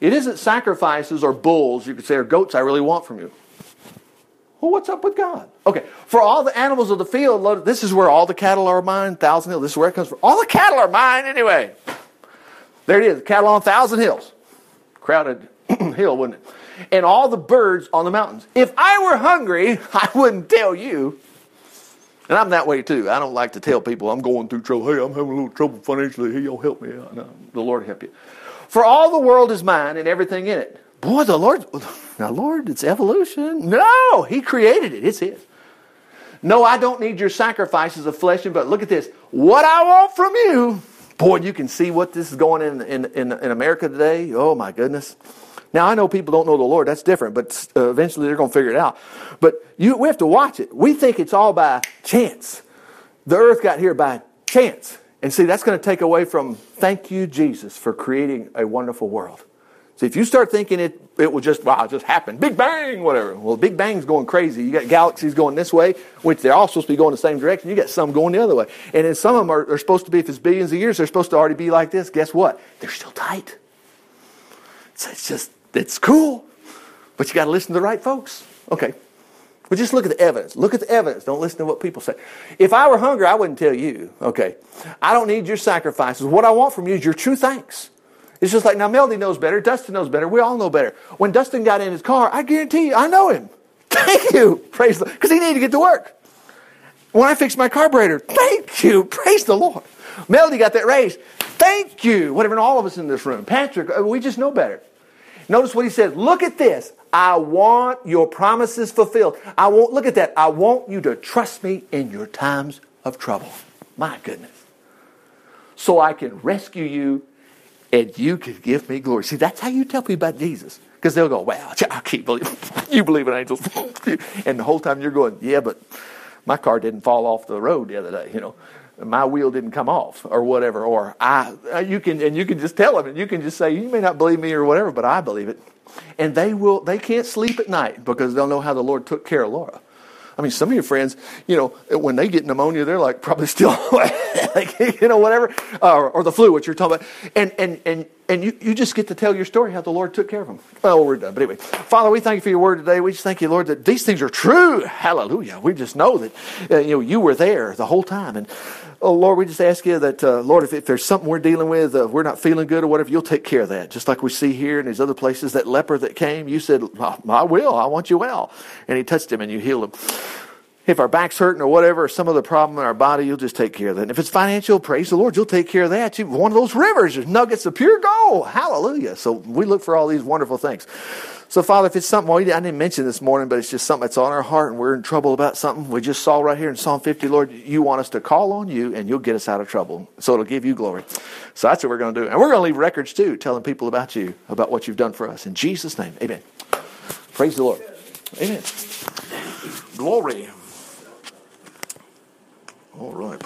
It 0.00 0.12
isn't 0.12 0.38
sacrifices 0.38 1.24
or 1.24 1.32
bulls, 1.32 1.86
you 1.86 1.94
could 1.94 2.04
say, 2.04 2.16
or 2.16 2.24
goats 2.24 2.54
I 2.54 2.60
really 2.60 2.80
want 2.80 3.06
from 3.06 3.18
you. 3.18 3.32
Well, 4.60 4.70
what's 4.70 4.88
up 4.88 5.04
with 5.04 5.16
God? 5.16 5.48
Okay, 5.66 5.84
for 6.06 6.20
all 6.20 6.42
the 6.42 6.56
animals 6.56 6.90
of 6.90 6.98
the 6.98 7.04
field, 7.04 7.64
this 7.64 7.82
is 7.82 7.92
where 7.92 8.08
all 8.08 8.26
the 8.26 8.34
cattle 8.34 8.66
are 8.66 8.82
mine, 8.82 9.16
Thousand 9.16 9.50
Hills. 9.50 9.62
This 9.62 9.72
is 9.72 9.76
where 9.76 9.88
it 9.88 9.94
comes 9.94 10.08
from. 10.08 10.18
All 10.22 10.40
the 10.40 10.46
cattle 10.46 10.78
are 10.78 10.88
mine 10.88 11.26
anyway. 11.26 11.72
There 12.86 13.00
it 13.00 13.06
is, 13.06 13.22
cattle 13.22 13.48
on 13.48 13.62
Thousand 13.62 14.00
Hills. 14.00 14.32
Crowded 14.94 15.48
hill, 15.96 16.16
wouldn't 16.16 16.40
it? 16.40 16.88
And 16.92 17.04
all 17.04 17.28
the 17.28 17.36
birds 17.36 17.88
on 17.92 18.04
the 18.04 18.10
mountains. 18.10 18.46
If 18.54 18.72
I 18.76 19.04
were 19.04 19.16
hungry, 19.16 19.78
I 19.92 20.08
wouldn't 20.14 20.48
tell 20.48 20.74
you. 20.74 21.18
And 22.28 22.36
I'm 22.36 22.50
that 22.50 22.66
way 22.66 22.82
too. 22.82 23.08
I 23.08 23.18
don't 23.18 23.34
like 23.34 23.52
to 23.52 23.60
tell 23.60 23.80
people 23.80 24.10
I'm 24.10 24.20
going 24.20 24.48
through 24.48 24.62
trouble. 24.62 24.92
Hey, 24.92 25.02
I'm 25.02 25.14
having 25.14 25.30
a 25.30 25.34
little 25.34 25.50
trouble 25.50 25.78
financially. 25.78 26.32
Hey, 26.32 26.40
y'all 26.40 26.60
help 26.60 26.82
me 26.82 26.96
out. 26.96 27.14
No, 27.14 27.28
the 27.52 27.60
Lord 27.60 27.86
help 27.86 28.02
you. 28.02 28.10
For 28.68 28.84
all 28.84 29.12
the 29.12 29.18
world 29.18 29.52
is 29.52 29.62
mine 29.62 29.96
and 29.96 30.08
everything 30.08 30.46
in 30.48 30.58
it. 30.58 30.82
Boy, 31.00 31.24
the 31.24 31.38
Lord, 31.38 31.64
now 32.18 32.30
Lord, 32.30 32.68
it's 32.68 32.82
evolution. 32.82 33.68
No, 33.68 34.22
He 34.22 34.40
created 34.40 34.92
it. 34.92 35.04
It's 35.04 35.20
His. 35.20 35.38
No, 36.42 36.64
I 36.64 36.78
don't 36.78 37.00
need 37.00 37.20
your 37.20 37.28
sacrifices 37.28 38.06
of 38.06 38.16
flesh 38.16 38.44
and 38.44 38.52
blood. 38.52 38.66
Look 38.66 38.82
at 38.82 38.88
this. 38.88 39.08
What 39.30 39.64
I 39.64 39.84
want 39.84 40.16
from 40.16 40.34
you, 40.34 40.82
boy, 41.18 41.38
you 41.38 41.52
can 41.52 41.68
see 41.68 41.90
what 41.90 42.12
this 42.12 42.30
is 42.30 42.36
going 42.36 42.62
in 42.62 42.82
in, 42.82 43.04
in, 43.06 43.32
in 43.32 43.50
America 43.50 43.88
today. 43.88 44.32
Oh 44.34 44.54
my 44.54 44.72
goodness. 44.72 45.16
Now 45.76 45.88
I 45.88 45.94
know 45.94 46.08
people 46.08 46.32
don't 46.32 46.46
know 46.46 46.56
the 46.56 46.62
Lord. 46.62 46.88
That's 46.88 47.02
different, 47.02 47.34
but 47.34 47.68
uh, 47.76 47.90
eventually 47.90 48.26
they're 48.26 48.36
going 48.36 48.48
to 48.48 48.54
figure 48.54 48.70
it 48.70 48.78
out. 48.78 48.96
But 49.40 49.56
you, 49.76 49.94
we 49.98 50.08
have 50.08 50.16
to 50.18 50.26
watch 50.26 50.58
it. 50.58 50.74
We 50.74 50.94
think 50.94 51.20
it's 51.20 51.34
all 51.34 51.52
by 51.52 51.82
chance. 52.02 52.62
The 53.26 53.36
earth 53.36 53.62
got 53.62 53.78
here 53.78 53.92
by 53.92 54.22
chance. 54.46 54.96
And 55.20 55.30
see, 55.30 55.44
that's 55.44 55.62
going 55.62 55.78
to 55.78 55.84
take 55.84 56.00
away 56.00 56.24
from 56.24 56.54
thank 56.54 57.10
you, 57.10 57.26
Jesus, 57.26 57.76
for 57.76 57.92
creating 57.92 58.48
a 58.54 58.66
wonderful 58.66 59.10
world. 59.10 59.44
See, 59.96 60.06
if 60.06 60.16
you 60.16 60.24
start 60.24 60.50
thinking 60.50 60.80
it, 60.80 60.98
it 61.18 61.30
will 61.30 61.42
just, 61.42 61.62
wow, 61.62 61.84
it 61.84 61.90
just 61.90 62.06
happened. 62.06 62.40
Big 62.40 62.56
bang, 62.56 63.02
whatever. 63.02 63.34
Well, 63.34 63.58
Big 63.58 63.76
Bang's 63.76 64.06
going 64.06 64.24
crazy. 64.24 64.64
You 64.64 64.72
got 64.72 64.88
galaxies 64.88 65.34
going 65.34 65.56
this 65.56 65.74
way, 65.74 65.92
which 66.22 66.40
they're 66.40 66.54
all 66.54 66.68
supposed 66.68 66.86
to 66.86 66.92
be 66.94 66.96
going 66.96 67.12
the 67.12 67.18
same 67.18 67.38
direction. 67.38 67.68
You 67.68 67.76
got 67.76 67.90
some 67.90 68.12
going 68.12 68.32
the 68.32 68.42
other 68.42 68.54
way. 68.54 68.66
And 68.94 69.04
then 69.04 69.14
some 69.14 69.34
of 69.34 69.42
them 69.42 69.50
are, 69.50 69.70
are 69.70 69.76
supposed 69.76 70.06
to 70.06 70.10
be, 70.10 70.20
if 70.20 70.28
it's 70.30 70.38
billions 70.38 70.72
of 70.72 70.78
years, 70.78 70.96
they're 70.96 71.06
supposed 71.06 71.28
to 71.32 71.36
already 71.36 71.54
be 71.54 71.70
like 71.70 71.90
this. 71.90 72.08
Guess 72.08 72.32
what? 72.32 72.58
They're 72.80 72.88
still 72.88 73.10
tight. 73.10 73.58
So 74.94 75.10
it's 75.10 75.28
just, 75.28 75.50
it's 75.76 75.98
cool. 75.98 76.44
But 77.16 77.28
you 77.28 77.34
got 77.34 77.46
to 77.46 77.50
listen 77.50 77.68
to 77.68 77.74
the 77.74 77.80
right 77.80 78.02
folks. 78.02 78.46
Okay. 78.70 78.94
But 79.68 79.78
just 79.78 79.92
look 79.92 80.04
at 80.04 80.10
the 80.10 80.20
evidence. 80.20 80.54
Look 80.54 80.74
at 80.74 80.80
the 80.80 80.90
evidence. 80.90 81.24
Don't 81.24 81.40
listen 81.40 81.58
to 81.58 81.64
what 81.64 81.80
people 81.80 82.00
say. 82.00 82.14
If 82.58 82.72
I 82.72 82.88
were 82.88 82.98
hungry, 82.98 83.26
I 83.26 83.34
wouldn't 83.34 83.58
tell 83.58 83.74
you. 83.74 84.12
Okay. 84.22 84.56
I 85.02 85.12
don't 85.12 85.26
need 85.26 85.48
your 85.48 85.56
sacrifices. 85.56 86.24
What 86.24 86.44
I 86.44 86.50
want 86.50 86.72
from 86.72 86.86
you 86.86 86.94
is 86.94 87.04
your 87.04 87.14
true 87.14 87.36
thanks. 87.36 87.90
It's 88.40 88.52
just 88.52 88.64
like 88.64 88.76
now 88.76 88.88
Melody 88.88 89.16
knows 89.16 89.38
better, 89.38 89.60
Dustin 89.60 89.94
knows 89.94 90.08
better, 90.08 90.28
we 90.28 90.40
all 90.40 90.58
know 90.58 90.68
better. 90.68 90.94
When 91.16 91.32
Dustin 91.32 91.64
got 91.64 91.80
in 91.80 91.90
his 91.90 92.02
car, 92.02 92.28
I 92.32 92.42
guarantee 92.42 92.88
you, 92.88 92.94
I 92.94 93.06
know 93.06 93.30
him. 93.30 93.48
Thank 93.90 94.32
you. 94.32 94.56
Praise 94.72 94.98
the 94.98 95.06
Lord. 95.06 95.14
because 95.14 95.30
he 95.30 95.40
needed 95.40 95.54
to 95.54 95.60
get 95.60 95.70
to 95.70 95.80
work. 95.80 96.12
When 97.12 97.26
I 97.26 97.34
fixed 97.34 97.56
my 97.56 97.70
carburetor, 97.70 98.18
thank 98.18 98.84
you. 98.84 99.04
Praise 99.10 99.44
the 99.44 99.56
Lord. 99.56 99.84
Melody 100.28 100.58
got 100.58 100.74
that 100.74 100.84
raise. 100.84 101.16
Thank 101.38 102.04
you. 102.04 102.34
Whatever, 102.34 102.58
all 102.58 102.78
of 102.78 102.84
us 102.84 102.98
in 102.98 103.08
this 103.08 103.24
room. 103.24 103.46
Patrick, 103.46 103.88
uh, 103.96 104.02
we 104.02 104.20
just 104.20 104.36
know 104.36 104.50
better. 104.50 104.82
Notice 105.48 105.74
what 105.74 105.84
he 105.84 105.90
said. 105.90 106.16
Look 106.16 106.42
at 106.42 106.58
this. 106.58 106.92
I 107.12 107.36
want 107.36 108.04
your 108.04 108.26
promises 108.26 108.92
fulfilled. 108.92 109.36
I 109.56 109.68
want, 109.68 109.92
look 109.92 110.06
at 110.06 110.16
that. 110.16 110.32
I 110.36 110.48
want 110.48 110.88
you 110.90 111.00
to 111.02 111.16
trust 111.16 111.62
me 111.62 111.84
in 111.92 112.10
your 112.10 112.26
times 112.26 112.80
of 113.04 113.18
trouble. 113.18 113.50
My 113.96 114.18
goodness. 114.22 114.50
So 115.76 116.00
I 116.00 116.12
can 116.12 116.40
rescue 116.40 116.84
you 116.84 117.22
and 117.92 118.16
you 118.18 118.36
can 118.36 118.58
give 118.58 118.88
me 118.88 119.00
glory. 119.00 119.24
See, 119.24 119.36
that's 119.36 119.60
how 119.60 119.68
you 119.68 119.84
tell 119.84 120.02
people 120.02 120.28
about 120.28 120.38
Jesus. 120.38 120.80
Because 120.96 121.14
they'll 121.14 121.28
go, 121.28 121.40
well, 121.40 121.72
I 121.90 122.00
can't 122.00 122.24
believe 122.24 122.86
you 122.90 123.04
believe 123.04 123.28
in 123.28 123.34
angels. 123.34 123.60
and 124.46 124.58
the 124.58 124.64
whole 124.64 124.80
time 124.80 125.00
you're 125.00 125.10
going, 125.10 125.38
yeah, 125.40 125.60
but 125.60 125.80
my 126.44 126.56
car 126.56 126.80
didn't 126.80 127.02
fall 127.02 127.26
off 127.26 127.46
the 127.46 127.60
road 127.60 127.88
the 127.88 127.96
other 127.96 128.10
day, 128.10 128.30
you 128.32 128.40
know. 128.40 128.54
My 129.02 129.24
wheel 129.24 129.50
didn't 129.50 129.72
come 129.72 129.88
off 129.88 130.24
or 130.24 130.42
whatever. 130.42 130.84
Or 130.84 131.16
I, 131.20 131.54
uh, 131.72 131.78
you 131.78 132.00
can, 132.00 132.22
and 132.22 132.36
you 132.36 132.46
can 132.46 132.58
just 132.58 132.76
tell 132.76 132.96
them 132.96 133.06
and 133.06 133.16
you 133.16 133.26
can 133.26 133.42
just 133.42 133.58
say, 133.58 133.74
you 133.74 133.88
may 133.88 134.00
not 134.00 134.18
believe 134.18 134.40
me 134.40 134.52
or 134.52 134.64
whatever, 134.64 134.90
but 134.90 135.04
I 135.04 135.20
believe 135.20 135.48
it. 135.48 135.60
And 136.18 136.34
they 136.34 136.54
will, 136.54 136.80
they 136.80 136.98
can't 136.98 137.26
sleep 137.26 137.60
at 137.60 137.68
night 137.68 138.04
because 138.04 138.34
they'll 138.34 138.46
know 138.46 138.60
how 138.60 138.74
the 138.74 138.82
Lord 138.82 139.06
took 139.06 139.26
care 139.26 139.42
of 139.42 139.52
Laura. 139.52 139.80
I 140.38 140.42
mean, 140.42 140.50
some 140.50 140.68
of 140.68 140.74
your 140.74 140.82
friends, 140.82 141.16
you 141.46 141.56
know, 141.56 141.68
when 141.90 142.16
they 142.16 142.28
get 142.28 142.44
pneumonia, 142.44 142.84
they're 142.84 142.98
like 142.98 143.22
probably 143.22 143.46
still, 143.46 143.70
like, 143.92 144.78
you 144.78 145.08
know, 145.08 145.16
whatever, 145.16 145.54
or, 145.80 146.10
or 146.10 146.22
the 146.22 146.32
flu, 146.32 146.52
what 146.52 146.66
you're 146.66 146.74
talking 146.74 146.96
about. 146.96 147.08
And, 147.34 147.52
and, 147.58 147.80
and, 147.86 148.06
and 148.28 148.42
you, 148.42 148.56
you 148.60 148.74
just 148.74 148.94
get 148.94 149.08
to 149.08 149.14
tell 149.14 149.34
your 149.34 149.44
story 149.44 149.72
how 149.72 149.80
the 149.80 149.90
Lord 149.90 150.14
took 150.14 150.28
care 150.28 150.40
of 150.40 150.46
them. 150.46 150.58
Well, 150.82 151.04
we're 151.04 151.16
done. 151.16 151.34
But 151.34 151.42
anyway, 151.42 151.56
Father, 151.56 152.10
we 152.10 152.20
thank 152.20 152.36
you 152.36 152.40
for 152.40 152.50
your 152.50 152.58
word 152.58 152.76
today. 152.78 153.00
We 153.00 153.12
just 153.12 153.24
thank 153.24 153.40
you, 153.40 153.48
Lord, 153.48 153.66
that 153.68 153.84
these 153.84 154.04
things 154.04 154.22
are 154.22 154.28
true. 154.28 154.80
Hallelujah. 154.80 155.60
We 155.60 155.74
just 155.74 155.96
know 155.96 156.18
that, 156.18 156.32
uh, 156.70 156.78
you 156.78 156.96
know, 156.96 157.00
you 157.00 157.20
were 157.20 157.34
there 157.34 157.74
the 157.74 157.86
whole 157.86 158.02
time. 158.02 158.36
And 158.36 158.48
Oh, 159.02 159.12
Lord, 159.12 159.36
we 159.36 159.44
just 159.44 159.60
ask 159.60 159.84
you 159.84 159.98
that, 159.98 160.24
uh, 160.24 160.40
Lord, 160.40 160.64
if, 160.64 160.72
if, 160.72 160.86
there's 160.86 161.04
something 161.04 161.28
we're 161.28 161.38
dealing 161.38 161.68
with, 161.68 161.94
uh, 161.94 162.08
we're 162.08 162.22
not 162.22 162.38
feeling 162.38 162.66
good 162.66 162.82
or 162.82 162.86
whatever, 162.86 163.10
you'll 163.10 163.20
take 163.20 163.44
care 163.44 163.60
of 163.60 163.68
that. 163.68 163.90
Just 163.90 164.08
like 164.08 164.22
we 164.22 164.30
see 164.30 164.54
here 164.54 164.80
in 164.80 164.86
these 164.86 165.00
other 165.00 165.12
places, 165.12 165.52
that 165.52 165.66
leper 165.66 165.98
that 165.98 166.16
came, 166.16 166.48
you 166.48 166.60
said, 166.60 166.82
I 167.28 167.42
will, 167.42 167.74
I 167.74 167.86
want 167.86 168.08
you 168.08 168.16
well. 168.16 168.50
And 168.88 168.96
he 168.96 169.04
touched 169.04 169.30
him 169.30 169.42
and 169.42 169.52
you 169.52 169.58
healed 169.58 169.84
him. 169.84 169.92
If 170.86 171.00
our 171.00 171.08
back's 171.08 171.38
hurting 171.38 171.60
or 171.60 171.66
whatever, 171.66 172.04
or 172.04 172.08
some 172.08 172.28
other 172.28 172.42
problem 172.42 172.78
in 172.78 172.84
our 172.84 172.94
body, 172.94 173.26
you'll 173.26 173.36
just 173.36 173.56
take 173.56 173.72
care 173.72 173.88
of 173.88 173.96
that. 173.96 174.02
And 174.02 174.10
if 174.10 174.18
it's 174.18 174.28
financial, 174.28 174.78
praise 174.78 175.10
the 175.10 175.16
Lord, 175.16 175.34
you'll 175.34 175.46
take 175.46 175.68
care 175.68 175.84
of 175.84 175.90
that. 175.90 176.18
You, 176.18 176.26
one 176.26 176.52
of 176.52 176.56
those 176.56 176.74
rivers, 176.74 177.14
there's 177.14 177.26
nuggets 177.26 177.66
of 177.66 177.74
pure 177.74 177.98
gold. 177.98 178.48
Hallelujah. 178.48 179.16
So 179.16 179.32
we 179.32 179.64
look 179.64 179.82
for 179.82 179.96
all 179.96 180.06
these 180.06 180.22
wonderful 180.22 180.58
things. 180.58 180.86
So, 181.48 181.62
Father, 181.62 181.86
if 181.86 181.96
it's 181.96 182.06
something 182.06 182.28
well, 182.28 182.40
I 182.40 182.44
didn't 182.44 182.76
mention 182.76 183.04
this 183.04 183.22
morning, 183.22 183.48
but 183.48 183.58
it's 183.58 183.70
just 183.70 183.86
something 183.86 184.02
that's 184.02 184.18
on 184.18 184.32
our 184.32 184.42
heart 184.42 184.72
and 184.72 184.80
we're 184.80 184.94
in 184.94 185.02
trouble 185.02 185.32
about 185.32 185.56
something, 185.56 185.88
we 185.88 186.00
just 186.00 186.22
saw 186.22 186.40
right 186.40 186.58
here 186.58 186.68
in 186.68 186.76
Psalm 186.76 187.00
50, 187.00 187.28
Lord, 187.28 187.52
you 187.52 187.82
want 187.82 188.00
us 188.00 188.10
to 188.10 188.20
call 188.20 188.52
on 188.52 188.68
you 188.68 188.94
and 188.94 189.08
you'll 189.08 189.20
get 189.20 189.36
us 189.36 189.48
out 189.48 189.60
of 189.60 189.68
trouble. 189.68 190.08
So 190.18 190.32
it'll 190.34 190.44
give 190.44 190.64
you 190.64 190.74
glory. 190.74 191.04
So 191.54 191.68
that's 191.68 191.84
what 191.84 191.90
we're 191.90 191.98
going 191.98 192.14
to 192.14 192.22
do. 192.22 192.28
And 192.28 192.38
we're 192.38 192.50
going 192.50 192.58
to 192.58 192.62
leave 192.62 192.76
records 192.76 193.12
too, 193.12 193.36
telling 193.36 193.62
people 193.62 193.86
about 193.86 194.16
you, 194.16 194.34
about 194.48 194.70
what 194.70 194.88
you've 194.88 194.96
done 194.96 195.12
for 195.12 195.28
us. 195.28 195.46
In 195.46 195.54
Jesus' 195.54 195.98
name, 195.98 196.14
amen. 196.20 196.42
Praise 197.32 197.56
the 197.56 197.62
Lord. 197.62 197.80
Amen. 198.40 198.62
Glory. 199.96 200.48
All 202.98 203.12
right. 203.12 203.40